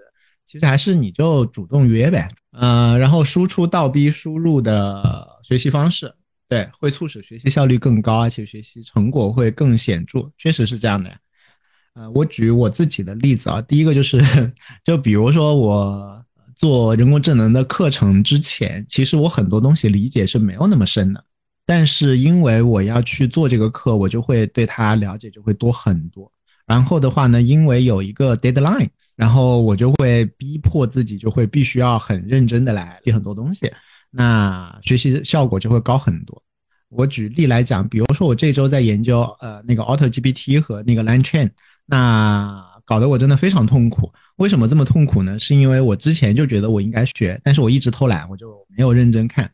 [0.46, 6.14] 其实还是你就主动约呗，嗯，然后输出倒逼输入的学习方式。
[6.52, 11.18] 对，会促使学习效率更高，而且学习成果会更显著，确实是这样的呀。
[11.94, 14.22] 呃，我举我自己的例子啊，第一个就是，
[14.84, 16.22] 就比如说我
[16.54, 21.24] 做人工智能的课程之前，其实我很多东西理解是没有那么深的，
[21.66, 26.30] 但是因为我要去做这个课，我就会对它了解就会多很多。
[26.66, 28.90] 然后的话呢，因为有一个 deadline。
[29.18, 33.72] 然后我就会逼迫自己，就会必须要很认真的来记很多东西，
[34.12, 36.44] 那学习效果就会高很多。
[36.90, 41.50] 我举例来讲，比如说我这周在研究呃那个 Auto GPT 和那个 Line Chain，
[41.86, 44.12] 那搞得我真的非常痛苦。
[44.36, 45.40] 为什么这么痛苦呢？
[45.40, 49.50] 是因为我之前就觉得我应该学，但是我一直偷懒，我就没有认真看。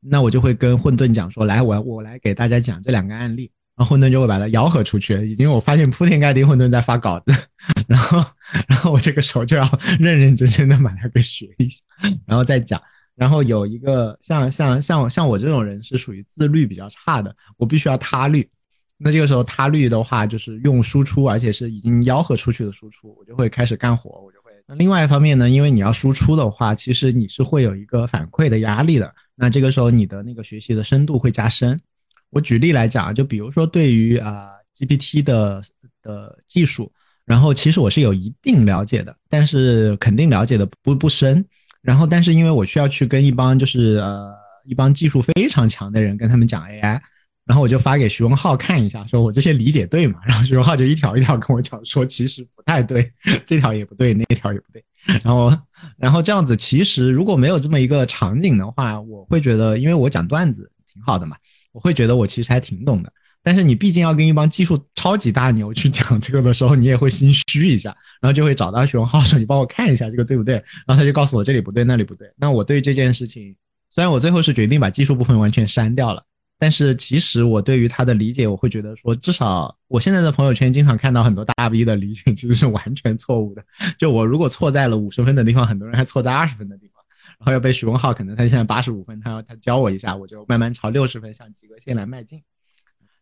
[0.00, 5.26] 那我就会跟混沌讲说，来，我我来给大家讲这两个案例，然后混沌就会把它吆喝出去。
[5.26, 7.32] 已经我发现铺天盖地混沌在发稿子，
[7.88, 8.22] 然后
[8.68, 9.66] 然后我这个时候就要
[9.98, 11.80] 认认真真的把它给学一下，
[12.26, 12.78] 然后再讲。
[13.16, 18.48] 然后有一个像像像像我这种人是属于自律比较差的，我必须要他律。
[18.98, 24.52] 那这个时候他律的话，就是用输出，而且是已经吆喝出去的输出，我就会开始干活，我就会。
[24.66, 29.14] 那另外一方面呢，因为你要输出的话，其实你是会有一个反馈的压力的。
[29.34, 31.78] 那这个时候你的那个学习的深度会加深。
[32.30, 35.62] 我举例来讲，就比如说对于啊 GPT 的
[36.02, 36.90] 的技术，
[37.24, 41.44] 然后其实我是有一定了解的，但是肯定了解的不不深。
[41.86, 47.00] 然后但是因为我需要去跟一帮就是呃一帮技术非常强的人跟他们讲 AI。
[47.46, 50.18] 然后我就发给徐文浩看一下，说我这些理解对吗？
[50.26, 53.08] 然后徐文浩就一条一条跟我讲说，其实不太对，
[53.46, 54.84] 这条也不对，那条也不对。
[55.22, 55.56] 然后，
[55.96, 61.36] 然后这样子，其实如果没有这么一个场景的话，我会觉得，因为我讲段子挺好的嘛，
[61.70, 63.12] 我会觉得我其实还挺懂的。
[63.46, 70.56] 但是你毕竟要跟一帮技术超级大牛去讲这个的时候，你也会心虚一下，然后就会找到徐文浩说，你帮我看一下这个对不对？
[70.84, 72.28] 然后他就告诉我这里不对，那里不对。
[72.34, 73.54] 那我对这件事情，
[73.92, 76.24] 虽然我最后是决定把技术部分完全删掉了。
[76.58, 83.62] 但是其实我对于他的理解，我会觉得说，至少我现在的朋友圈经常看到很多大 V 的理解其实是完全错误的。
[83.96, 87.00] 就我如果错在了五十分的地方，很多人还错在二十分的地方，
[87.38, 92.42] 然后要被徐文浩，可能他现在八十五分，他要他教我一下，我就慢慢朝六十分向及格线来迈进。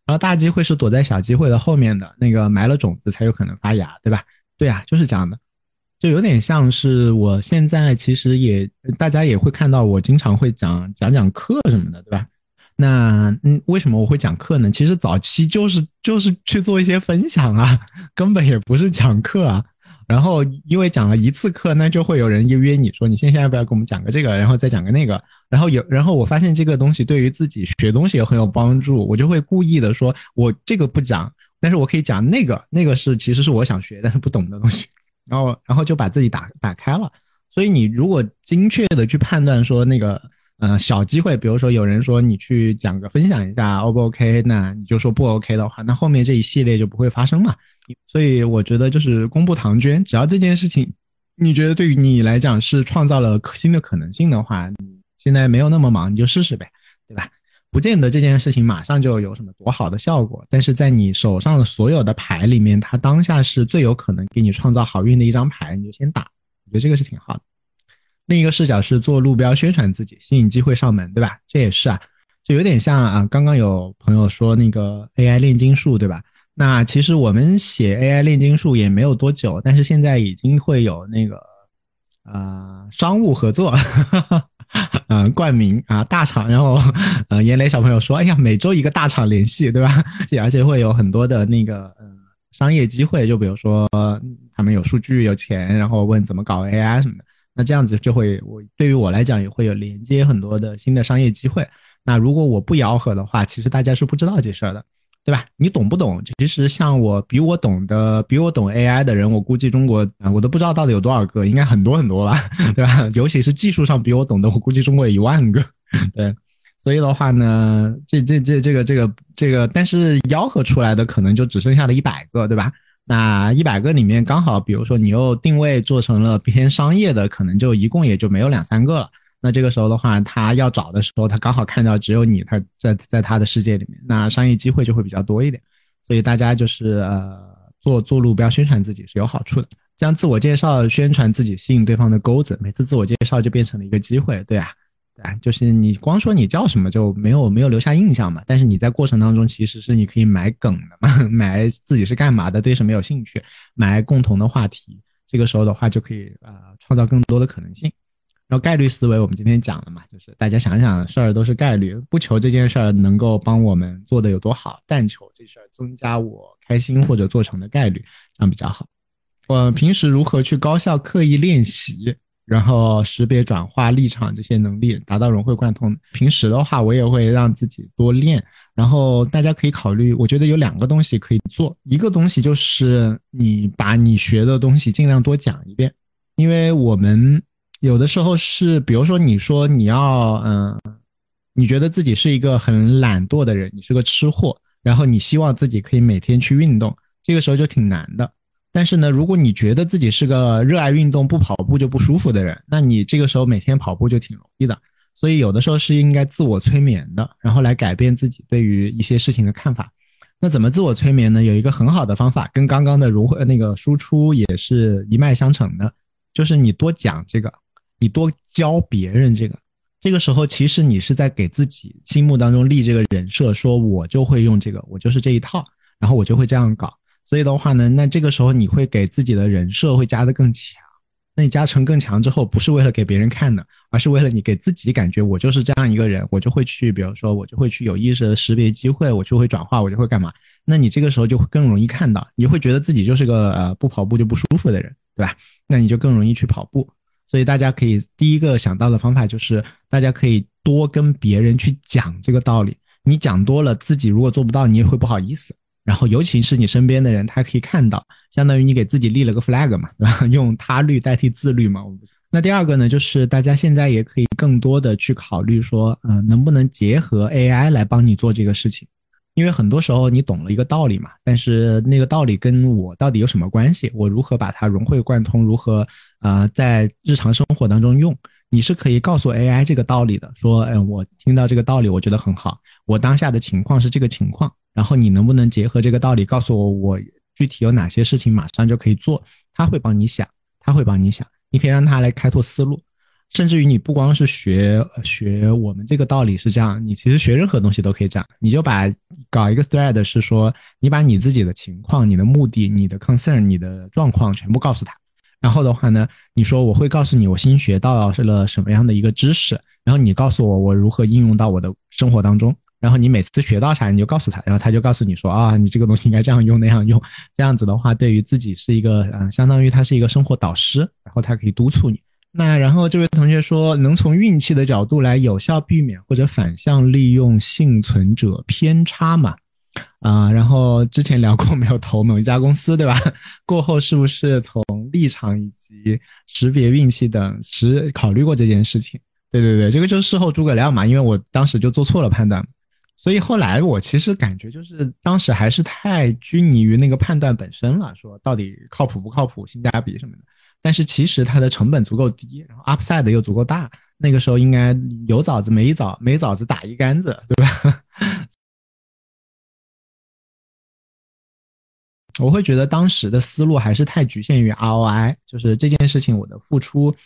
[0.06, 4.22] 然后大机会是躲在小机会的后面的那个埋了种子才有可能发芽，对吧？
[4.58, 5.38] 对啊，就是这样的，
[5.98, 12.26] 就有点像是我现在其实也大家也会看到我经常会讲讲讲课什么的，对吧？
[12.76, 14.70] 那嗯，为什么我会讲课呢？
[14.70, 17.80] 其实早期就是就是去做一些分享啊，
[18.14, 19.64] 根本也不是讲课啊。
[20.06, 25.22] 然后因为讲了一次课，那就会有人约约你说，你现在要不要给我们讲个这个，然后再讲个那个。
[25.48, 34.86] 然后有，然后我发现这个东西对于自己学东西也很有帮助，我就会故意的说，我这个不讲，但是我可以讲那个，那个是其实是我想学但是不懂的东西。
[35.26, 37.10] 然后然后就把自己打打开了。
[37.50, 40.20] 所以你如果精确的去判断说那个。
[40.58, 44.40] 呃，小机会，比如说有人说你去讲个分享一下，O 不 OK？
[44.46, 47.52] 那你就说不 OK 的话，那后面这一系列就不会发生嘛。
[48.06, 50.92] 所以我觉得就是公布唐娟，只要这件事情
[51.36, 56.70] 你觉得对于你来讲是创造了新的可能性的话，你现在没有那么忙，你就试试呗，
[57.08, 57.28] 对吧？
[57.70, 66.22] 不见得这件事情马上就有什么多好的效果，但是在你手上的所有的牌里面，它当下是最有可能给你创造好运的一张牌，你就先打，
[66.66, 67.40] 我觉得这个是挺好的。
[68.26, 71.40] 另一个视角是做路标宣传自己，吸引机会上门，对吧？
[71.48, 72.00] 这也是啊，
[72.44, 76.22] 就有点像啊，刚刚有朋友说那个 AI 炼金术，对吧？
[76.54, 81.40] 那其实我们写 AI 炼金术也没有多久，但是现在已经会有那个
[82.22, 83.74] 啊商务合作，
[85.08, 86.78] 嗯， 冠名啊大厂，然后
[87.28, 89.90] 呃严雷小朋友说，哎呀，每周一个大厂联系，对吧？
[90.40, 92.16] 而且会有很多的那个嗯
[92.52, 93.88] 商业机会，就比如说
[94.52, 97.24] 他们有数据有钱，然后问怎么搞 AI 什么的。
[97.56, 101.66] 那这样子就会，我对于我来讲也会有连接很多的新的商业机会。
[102.04, 104.84] 那如果我不吆喝的话，其实大家是不知道这事儿的，
[105.24, 105.44] 对吧？
[105.56, 106.22] 你懂不懂？
[106.38, 112.38] 其实像我比我懂的，比我懂 AI 的人，我估计中国啊，我都不知道到底有多少个，应该很多很多吧，
[112.76, 113.08] 对吧？
[113.14, 115.64] 尤其是技术上比我懂的，我估计中国有一万个，
[116.12, 116.34] 对。
[116.78, 122.70] 所以的话呢，这这这这个这个这个，但是吆喝出来的可能就只剩下了一百个，对吧？
[123.06, 129.08] 那一百个里面，刚好，比如说你又定位做成了偏商业的，可能就一共也就没有两三个了。
[129.44, 135.62] 那这个时候的话，他要找的时候，他刚好看到只有你，他在在他的世界里面，那商业机会就会比较多一点。
[136.02, 137.38] 所以大家就是呃，
[137.78, 144.68] 做做路标宣传自己是有好处的，这样自我介绍宣传自己，吸引对方的钩子，每次自我介绍就变成了一个机会，对啊。
[145.14, 148.42] 对，就是你光说你叫什么就没有没有留下印象嘛。
[148.46, 153.40] 但是你在过程当中其实是你可以埋梗的嘛， 埋自己是干嘛的，对什么有兴趣，
[153.74, 154.98] 埋共同的话题。
[155.28, 157.92] 这个时候的话就可以呃创造更多的可能性。
[158.54, 167.98] 然后概率思维我们今天讲了嘛，就是大家想想事儿都是概率，不求这件事儿能够帮我们做的有多好，但求这事儿增加我开心或者做成的概率，
[168.38, 168.86] 这样比较好。
[169.48, 172.14] 我平时如何去高效刻意练习？
[172.44, 175.96] 然后识别、转化、立场这些能力，达到融会贯通。
[176.12, 178.40] 平时的话，我也会让自己多练。
[178.72, 185.92] 然后大家可以考虑，我觉得有两个东西可以做，一个东西就是你把你学的东西尽量多讲一遍，
[186.36, 187.42] 因为我们
[187.84, 190.80] 有的时候是，比如说你说你要，嗯，
[191.52, 198.32] 你觉得自己是一个很懒惰的人，你是个吃货，然后你希望自己可以每天去运动，这个时候就挺难的。
[198.72, 204.80] 但是呢，如果你觉得自己是个热爱运动、不跑步就不舒服的人，那你这个时候每天跑步就挺容易的。
[205.14, 209.92] 所以有的时候是应该自我催眠的，然后来改变自己对于一些事情的看法。
[210.40, 211.44] 那怎么自我催眠呢？
[211.44, 215.92] 有一个很好的方法，跟刚刚的如何那个输出也是一脉相承的，
[216.32, 217.52] 就是你多讲这个，
[217.98, 219.58] 你多教别人这个。
[220.00, 225.64] 这个时候其实你是在给自己心目当中立这个人设，说我就会用这个，我就是这一套，
[225.98, 226.92] 然后我就会这样搞。
[227.24, 230.82] 所以的话呢，那这个时候你会给自己的人设会加的更强。
[231.36, 240.32] 那你加成更强之后，不是为了给别人看的，而是为了你给自己感觉，我就是这样一个人，我就会去，比如说我就会去有意识的识别机会，我就会转化，我就会干嘛？
[240.64, 245.34] 那你这个时候就会更容易看到，你会觉得自己就是个呃不跑步就不舒服的人，对吧？
[245.66, 246.88] 那你就更容易去跑步。
[247.26, 252.76] 所以大家可以第一个想到的方法就是，大家可以多跟别人去讲这个道理。
[253.02, 255.54] 你讲多了，自己如果做不到，你也会不好意思。
[255.84, 260.26] 然后，尤其是你身边的人，他可以看到，相当于你给自己立了个 flag 嘛，对吧？
[260.32, 261.82] 用他律代替自律嘛。
[262.30, 268.88] 那第二个呢，就是大家现在也可以更多的去考虑说，嗯，能不能结合 AI 来帮你做这个事情？
[269.34, 273.90] 因为很多时候你懂了一个道理嘛，但是那个道理跟我到底有什么关系？
[273.94, 275.44] 我如何把它融会贯通？
[275.44, 275.86] 如何
[276.20, 278.16] 啊，在日常生活当中用？
[278.50, 282.58] 你是可以告诉 AI 这个道理的，说，嗯，我听到这个道理，我觉得很好。
[282.86, 284.52] 我当下的情况是这个情况。
[284.72, 287.00] 然后你能不能结合这个道理告诉我，我
[287.34, 289.22] 具体有哪些事情马上就可以做？
[289.52, 290.28] 他会帮你想，
[290.60, 292.80] 他会帮你想，你可以让他来开拓思路。
[293.30, 298.26] 甚至于你不光是学学我们这个道理是这样，你其实学任何东西都可以这样。
[298.38, 298.84] 你就把
[299.30, 304.94] 搞一个 thread 是说，你把你自己的情况、你的目的、你的 concern、你的状况全部告诉他。
[305.40, 312.54] 然后的话呢，你说我会告诉你我新学到了什么样的一个知识，然后你告诉我我如何应用到我的生活当中。
[312.80, 317.00] 然后你每次学到啥，你就告诉他，然后他就告诉你说啊，你这个东西应该这样用那样用，
[317.34, 321.98] 这样子的话，对于自己是一个，嗯，相当于他是一个生活导师，然后他可以督促你。
[322.36, 329.36] 那然后这位同学说，能从运气的角度来有效避免或者反向利用幸存者偏差嘛？
[330.00, 333.00] 啊，然后之前聊过没有投某一家公司，对吧？
[333.46, 339.00] 过后是不是从立场以及识别运气等是考虑过这件事情？
[339.30, 342.44] 对对对，这个就是事后诸葛亮嘛，因为我当时就做错了判断。
[342.96, 350.24] 所以后来我其实感觉就是当时还是太拘泥于那个判断本身了，说到底靠谱不靠谱、性价比什么的。
[350.64, 354.74] 但是其实它的成本足够低，然后 upside 又足够大，那个时候应该
[355.06, 357.84] 有枣子没枣，没枣子打一竿子，对吧？
[362.18, 366.96] 我会觉得当时的思路还是太局限于 ROI，就是这件事情我的付出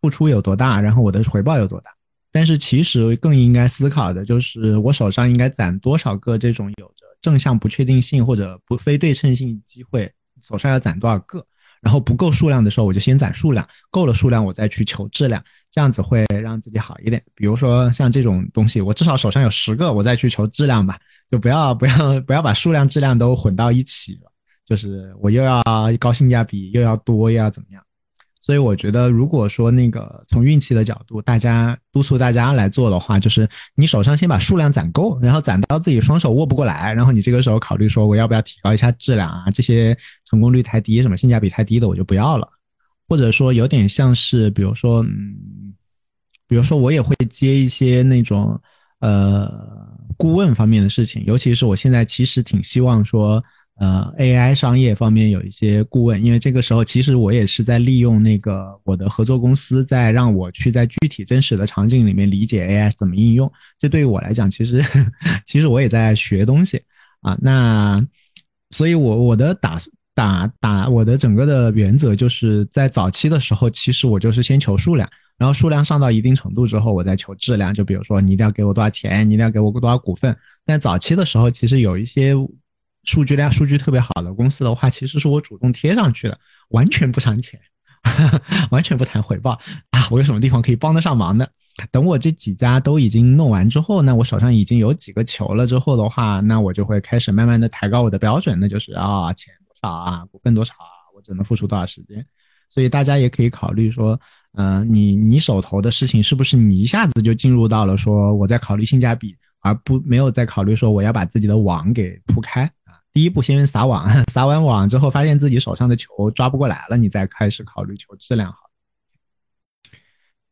[0.00, 1.90] 付出有多大，然后我的回报有多大。
[2.30, 10.08] 但是其实更应该思考的就是，我手上应该攒多少个这种有着正向不确定性或者不非对称性机会，
[10.40, 11.44] 手上要攒多少个？
[11.80, 17.22] 然后不够数量的时候，我就先攒数量，够了数量我再去求质量，这样子会让自己好一点。
[17.34, 20.98] 比如说像这种东西，我至少手上有十个，我再去求质量吧，
[21.30, 24.30] 就不要不要不要把数量质量都混到一起了，
[24.66, 25.62] 就是我又要
[25.98, 27.82] 高性价比，又要多，又要怎么样？
[28.48, 39.50] 所以我觉得，如果说那个从运气的角度，大家督促大家来做的话，就是你手上先把数量攒够，然后攒到自己双手握不过来，然后你这个时候考虑说我要不要提高一下质量啊？
[39.50, 42.48] 这些成功率太低，什么性价比太低的我就不要了。
[43.06, 45.74] 或者说有点像是，比如说，嗯，
[46.46, 48.58] 比如说我也会接一些那种
[49.00, 49.46] 呃
[50.16, 53.44] 顾问方面的事情，尤其是我现在其实挺希望说。
[53.80, 63.48] 呃，AI 商业方面有一些顾问，因为这个时候其实我也是在利用那个我的合作公司，在让我去在具体真实的场景里面理解 AI 怎么应用。
[63.78, 64.82] 这对于我来讲，其实
[65.46, 66.82] 其实我也在学东西
[67.20, 67.38] 啊。
[67.40, 68.04] 那
[68.72, 69.78] 所以，我我的打
[70.12, 77.72] 打打我的整个的原则就是在早期的时候，其实我就是先求数量，然后数量上到一定程度之后，我再求质量。
[77.72, 80.36] 就比如说，你一定要给我多少钱，你一定要给我多少股份。
[80.66, 82.34] 但早期的时候，其实有一些。
[83.08, 86.38] 数据量数据特别好的公司的话，其实是我主动贴上去的，
[86.68, 87.58] 完全不谈钱，
[88.70, 89.52] 完全不谈回报
[89.92, 90.06] 啊！
[90.10, 91.50] 我有什么地方可以帮得上忙的？
[91.90, 102.22] 等我这几家都已经弄完之后，那我手上已经有几个球了之后的话，那我就会开始慢慢的抬高我的标准，那就是啊，钱多少啊，股份多少啊，我只能付出多少时间。
[102.68, 104.20] 所以大家也可以考虑说，
[104.52, 112.70] 呃，你你手头的事情是不是你一下子就进入到了说我在考虑性价比，而不没有在考虑说我要把自己的网给铺开？
[113.18, 118.70] 第一步先撒网，撒完网之后发现自己手上的球抓不过来了，你再开始考虑球质量好。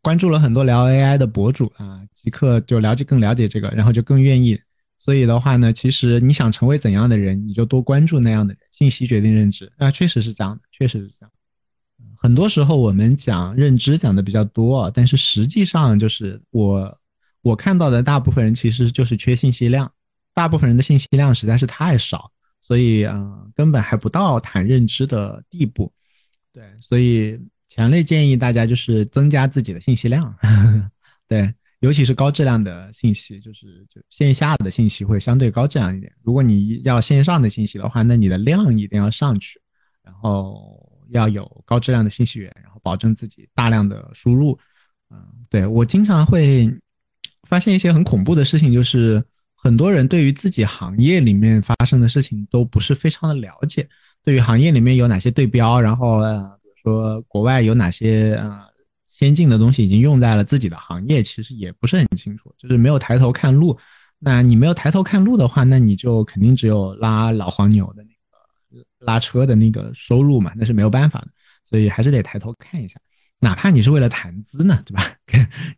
[0.03, 4.61] 关注了很多聊 AI 的博主啊，即刻就了解更了解这个，然后就更愿意。
[4.99, 8.61] 所以的话呢，其实你想成为怎样的人，你就多关注那样的人。
[8.73, 11.31] 信息决定认知啊，确实是这样的，确实是这样。
[12.17, 16.99] 很多时候我们讲认知讲的比较多，但是实际上就是我
[17.43, 19.89] 我看到的大部分人其实就是缺信息量，
[20.35, 22.29] 大部分人的信息量实在是太少，
[22.67, 25.93] 所以啊，根本还不到谈认知的地步。
[26.53, 27.39] 对，所以。
[27.69, 30.35] 强烈建议大家就是增加自己的信息量，
[31.29, 36.11] 对，尤其是高质量的信息，就是就线下的信息会相对高质量一点。
[36.23, 39.61] 如果你要线上的信息的话，那你的量一定要上去，
[40.03, 44.59] 然后要有高质量的信息源，然后保证自己大量的输入。
[45.11, 45.19] 嗯，
[45.51, 46.73] 对我经常会
[47.43, 49.23] 发现一些很恐怖的事情，就是
[49.67, 53.89] 很多人对于自己行业里面发生的事情都不是非常的了解，
[54.23, 56.77] 对于行业里面有哪些对标，然后呃，比如。
[56.87, 58.61] 说国外有哪些呃
[59.09, 63.77] 先进的东西已经用在了自己的行业，其实也不是很清楚，就是没有抬头看路。
[64.21, 71.29] 那你没有抬头看路的话，那你就肯定只有拉老黄牛的那个拉车的那个收入嘛，那是没有办法的。
[71.65, 73.01] 所以还是得抬头看一下，
[73.39, 75.05] 哪怕你是为了谈资呢，对吧？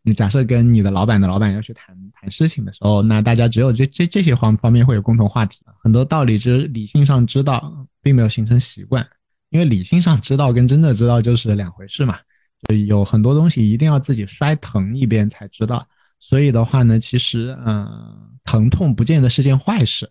[0.03, 9.07] 你假设跟你的老板的老板要去谈谈事情的时候，那大家只有这这这些方方面会有共同话题，很多道理是理性上知道，并没有形成习惯。
[9.51, 12.19] 因为理性上知道跟真的知道就是两回事嘛，
[12.69, 15.87] 就有很多东西一定要自己摔疼一遍才知道。
[16.21, 17.89] 所以的话呢，其实嗯，
[18.45, 20.09] 疼痛不见得是件坏事。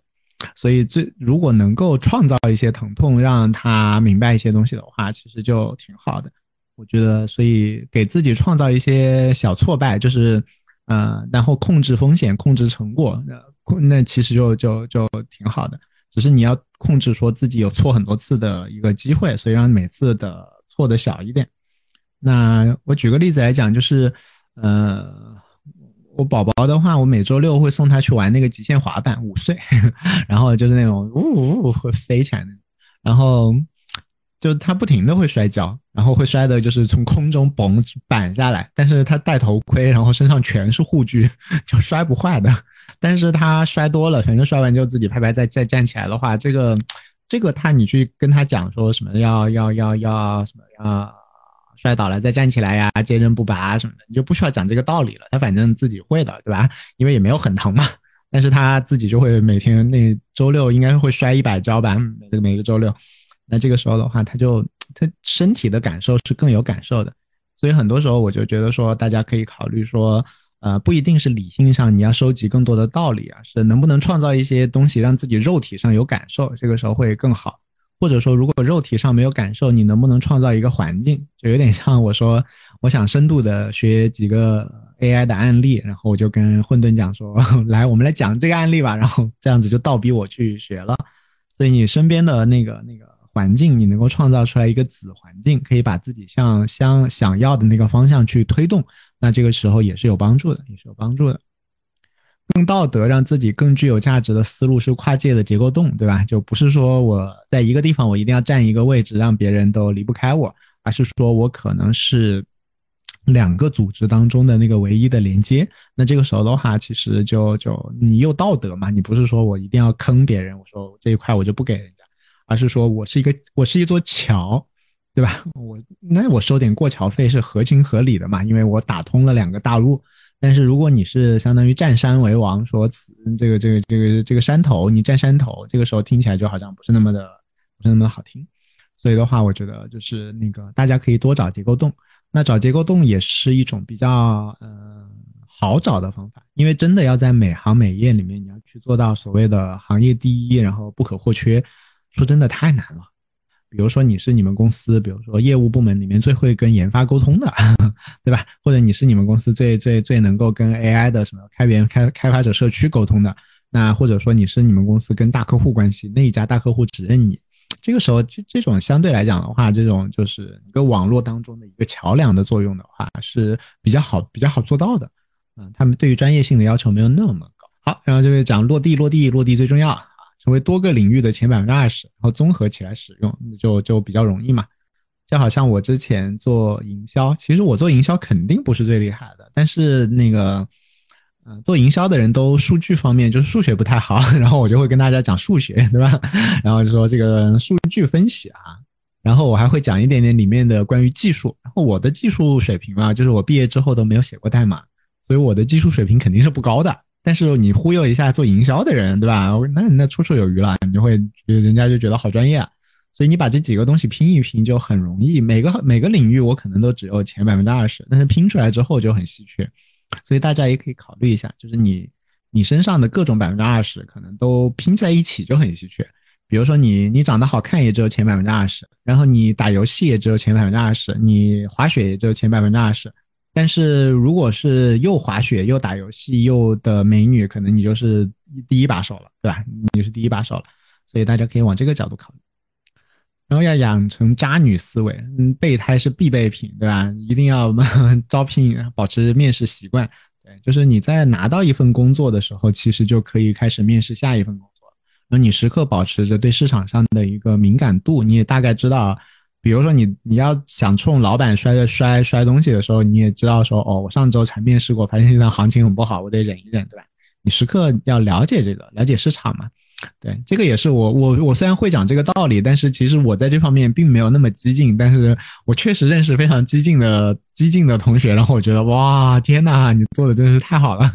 [0.54, 6.30] 所以最如果能够创造一些疼痛，让他明白一些东西的话，其实就挺好的。
[6.78, 10.40] 我觉得，所以给自己创造一些小挫败，就是
[10.86, 15.78] 呃，然后控制风险，控制成果，那控那其实就就就挺好的。
[16.12, 21.48] 只是你要控制说自己有错很多次的一个机会，所以让每次的错的小一点。
[22.20, 24.12] 那我举个例子来讲，就是，
[24.54, 25.12] 呃，
[26.16, 29.58] 我宝宝的话，我每周六会送他去玩那个极限滑板，五岁，
[30.28, 32.50] 然后就是那种呜呜呜会飞起来的，
[33.02, 33.52] 然后
[34.40, 41.28] 就他不停的会摔跤，然后会摔的就是从空中嘣板下来，但是他戴头盔，然后身上全是护具，
[41.66, 42.54] 就摔不坏的。
[43.00, 46.78] 但是他摔多了，反正摔完就自己拍拍再再站起来的话，这个，
[47.28, 51.14] 这个他你去跟他讲说什么要要要要什么要
[51.76, 55.26] 摔倒了再站起来呀，坚韧不拔什么的，你就不需要讲这个道理了。
[55.30, 56.68] 他反正自己会的，对吧？
[56.96, 57.84] 因为也没有很疼嘛。
[58.30, 62.94] 但是他自己就会每天那周六应该会摔一百跤吧，每个每个周六。
[63.48, 64.62] 那这个时候的话，他就
[64.94, 67.12] 他身体的感受是更有感受的。
[67.56, 70.24] 所以很多时候我就觉得说，大家可以考虑说。
[70.60, 77.60] 呃，不一定是理性上你要收集更多的道理啊，是能不能创造一些东西让自己肉体上有感受，这个时候会更好。
[78.00, 81.24] 或者说，如果肉体上没有感受，你能不能创造一个环境？
[81.36, 82.44] 就有点像我说，
[82.80, 84.68] 我想深度的学几个
[84.98, 88.96] AI 的案例，然后我就跟混沌讲说， 来，我们来讲这个案例吧。
[88.96, 90.96] 然后这样子就倒逼我去学了。
[91.52, 98.84] 所以你身边的那个那个环境，你能够创造出来一个子环境，可以把自己向相想要的那个方向去推动。
[99.18, 101.40] 那这个时候也是有帮助的，也是有帮助的。
[102.54, 106.24] 更道德，让自己更具有价值的思路是跨界的结构洞，对吧？
[106.24, 112.42] 就不是说我在一个地方我一定要占一个位置，让别人都离不开我，而是说我可能是
[113.26, 115.68] 两个组织当中的那个唯一的连接。
[115.94, 118.88] 那这个时候的话，其实就就你有道德嘛？
[118.88, 121.92] 你不是说我一定要坑别人，我说这一块我就不给人，
[122.48, 124.66] 而是说我是一个我是一座桥。
[125.14, 125.42] 对吧？
[125.54, 130.00] 我那我收点过桥费是合情合理的嘛，因为我打通了两个大陆。
[130.38, 137.28] 但是如果你是相当于占山为王，说此这个这个这个这个山头，你占山头，这个时候听起来就好像不是那么的
[137.76, 138.46] 不是那么的好听。
[138.96, 141.92] 所以的话，我觉得就是那个大家可以多找结构洞。
[142.30, 145.04] 那找结构洞也是一种比较呃
[145.48, 151.60] 好找的方法，因为真的要在每行每业里面，你要去做到所谓的行业第一，然后不可或缺，
[152.18, 153.02] 说真的太难了。
[153.70, 157.52] 比如说你是你们公司，比如说业务部门里面最会跟研发沟通的，
[158.24, 158.46] 对吧？
[158.64, 163.36] 或者你是你们公司最最最能够跟 AI 的什么开源开开发者社区沟通的，
[163.68, 167.38] 那或者说你是你们公司跟大客户关系那一家大客户只认你，
[167.82, 175.10] 这个时候这这种相对来讲的话，这种就是一个网络当中的一个桥梁的作用的话是比较好比较好做到的，
[175.58, 177.68] 嗯，他们对于专业性的要求没有那么高。
[177.80, 180.00] 好，然后就是讲落地落地落地最重要。
[180.48, 184.64] 成为多个领域的前百分之二十，然后综合起来使用，就就比较容易嘛。
[185.26, 190.66] 就好像我之前做营销，其实我做营销肯定不是最厉害的，但是那个，
[191.44, 196.18] 嗯，做营销的人都数据方面就是数学不太好，然后我就会跟大家讲数学，对吧？
[196.64, 198.78] 然后就说这个数据分析啊，
[199.20, 201.54] 然后我还会讲一点点里面的关于技术。
[201.62, 204.82] 然后我的技术水平啊，就是我毕业之后都没有写过代码，
[205.26, 207.00] 所以我的技术水平肯定是不高的。
[207.28, 209.50] 但是你忽悠一下做营销的人，对吧？
[209.74, 212.66] 那那绰绰有余了，你就会人家就觉得好专业啊。
[213.12, 215.38] 所以你把这几个东西拼一拼就很容易。
[215.38, 219.70] 每个每个领域我可能都只有前百分之二十，但是拼出来之后就很稀缺。
[220.24, 222.08] 所以大家也可以考虑一下，就是你
[222.50, 226.02] 你身上的各种百分之二十可能都拼在一起就很稀缺。
[226.48, 233.12] 比如说你你长得好看也只有前百分之二十，然后你打游戏也只有前百分之二十，你滑雪也只有前百分之二十。
[233.58, 238.30] 但是如果是又滑雪又打游戏又的美女，可能你就是
[238.68, 239.64] 第一把手了，对吧？
[239.92, 240.62] 你是第一把手了。
[241.08, 242.38] 所以大家可以往这个角度考虑。
[243.48, 247.12] 然后要养成渣女思维，嗯，备胎是必备品，对吧？
[247.28, 247.74] 一定要
[248.28, 250.08] 招聘，保持面试习惯，
[250.44, 254.86] 对，就是你在拿到一份工作的时候，其实就可以开始面试下一份工作。
[255.28, 259.18] 然后你时刻保持着对市场上的一个敏感度，你也大概知道，
[259.60, 267.04] 比如说你你要想冲老板摔摔摔东西的时候，你也知道说，哦，我上周才面试过，发现现在行情很不好，我得忍一忍，对吧？
[267.42, 269.68] 你时刻要了解这个，了解市场嘛。
[270.20, 281.12] 对，这个也是我我我虽然会讲这个道理，但是其实我在这方面并没有那么激进，但是我确实认识非常激进的激进的同学，然后我觉得哇，天呐，你做的真是太好了。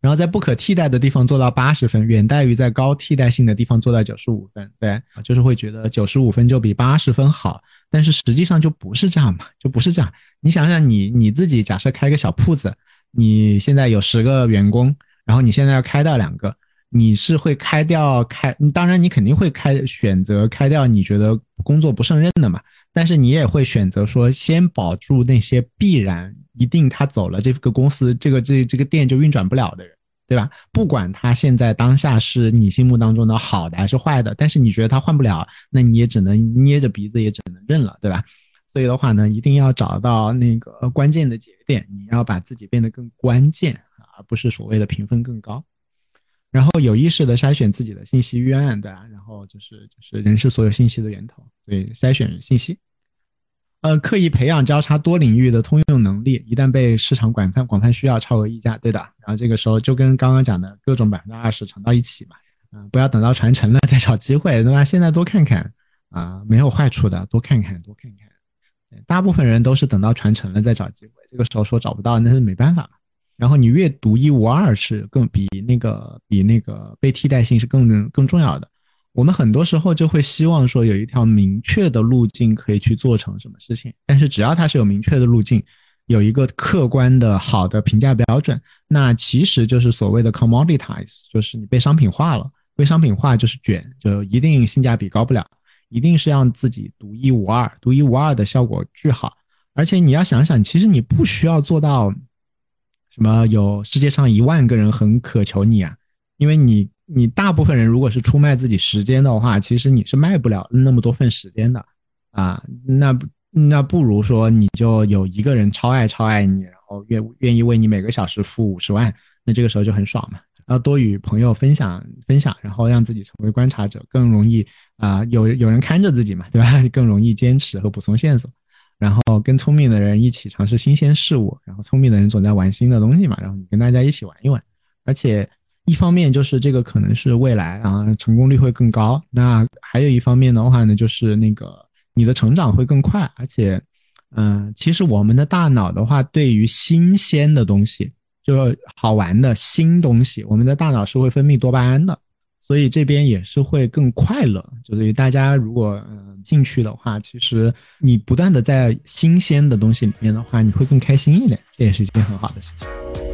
[0.00, 4.70] 然后在不可替代的地方做到八十分，远大于在高替代性的地方做到九十五分。
[4.78, 10.12] 对，就是会觉得九十五分就比八十分好，但是实际上就不是这样嘛，就不是这样。
[10.40, 12.72] 你想想，你你自己假设开个小铺子，
[13.10, 14.94] 你现在有十个员工，
[15.24, 16.54] 然后你现在要开掉两个。
[16.90, 21.38] 你是会开掉开，当然你肯定会开选择开掉你觉得
[21.68, 22.62] 工作不胜任的嘛，
[22.94, 29.94] 但是你也会选择说先保住那些必然一定他走了这个公司这个这这个店就运转不了的人，
[30.26, 30.48] 对吧？
[30.72, 38.24] 不管他现在当下是你心目当中的好的还是坏的，但是你觉得他换不了，那你也只能捏着鼻子也只能认了，对吧？
[38.66, 43.78] 所以的话呢，一定要找到那个关键的节点，你要把自己变得更关键
[44.16, 45.62] 而不是所谓的评分更高。
[46.50, 49.04] 然后有意识的筛选自己的信息预案，对吧？
[49.10, 52.78] 然后就是就是人是所有信息的源头，对，筛选信息，
[53.82, 58.98] 呃，刻意培养交叉多领域的通用能力，一旦被市场广泛广泛需要，超额溢价，对的。
[58.98, 62.36] 然后这个时候就跟刚刚讲的各种百分之二十乘到一起嘛，
[62.72, 64.82] 嗯，不要等到传承了再找机会，对吧？
[64.84, 65.72] 现在多看看
[66.10, 68.26] 啊，没有坏处的，多看看多看看。
[69.06, 72.97] 大部分人都是等到传承了再找机会，这个时候说找不到那是没办法嘛。
[73.38, 78.68] 然后你越独一无二是更比那个比那个被替代性是更更重要的。
[79.12, 85.62] 我们很多时候就会希望说有一条明确的路径可以去做成什么事情，但是只要它是有明确的路径，
[86.06, 92.50] 有一个客观的好的评价标准，那其实就是所谓的 commoditize，就是你被商品化了。
[92.76, 95.44] 被商品化就是卷，就一定性价比高不了，
[95.88, 99.32] 一定是让自己独一无二，独一无二的效果巨好。
[99.74, 102.12] 而且你要想想，其实你不需要做到。
[103.18, 105.92] 什么有世界上一万个人很渴求你啊？
[106.36, 111.84] 因为你你大部分人如果是出卖自己时间的话，其实你是卖不了那么多份时间的
[112.30, 112.62] 啊。
[112.86, 113.18] 那
[113.50, 119.12] 那不如说你就有一个人超爱超爱你，然后愿愿意为你每个小时付五十万，
[119.44, 120.38] 那这个时候就很爽嘛。
[120.64, 124.64] 然后多与朋友分享分享，然后让自己成为观察者，更容易
[124.96, 126.70] 啊有有人看着自己嘛，对吧？
[126.92, 128.48] 更容易坚持和补充线索。
[128.98, 134.62] 然后跟聪明的人一起尝试新鲜事物，然后聪明的人总在玩新的东西嘛，然后你跟大家一起玩一玩，
[135.04, 135.48] 而且
[135.84, 139.22] 一方面就是这个可能是未来啊，成功率会更高。
[139.30, 141.78] 那还有一方面的话呢，就是那个
[142.14, 143.80] 你的成长会更快，而且，
[144.34, 152.18] 嗯，其实我们的大脑的话，对于新鲜的东西，就好玩的新东西，我们的大脑是会分泌多巴胺的。
[152.68, 163.27] 所以这边也是会更快乐，就是大家如果嗯进去的话，其实你不断的在新鲜的东西里面的话，你会更开心一点，这也是一件很好的事情。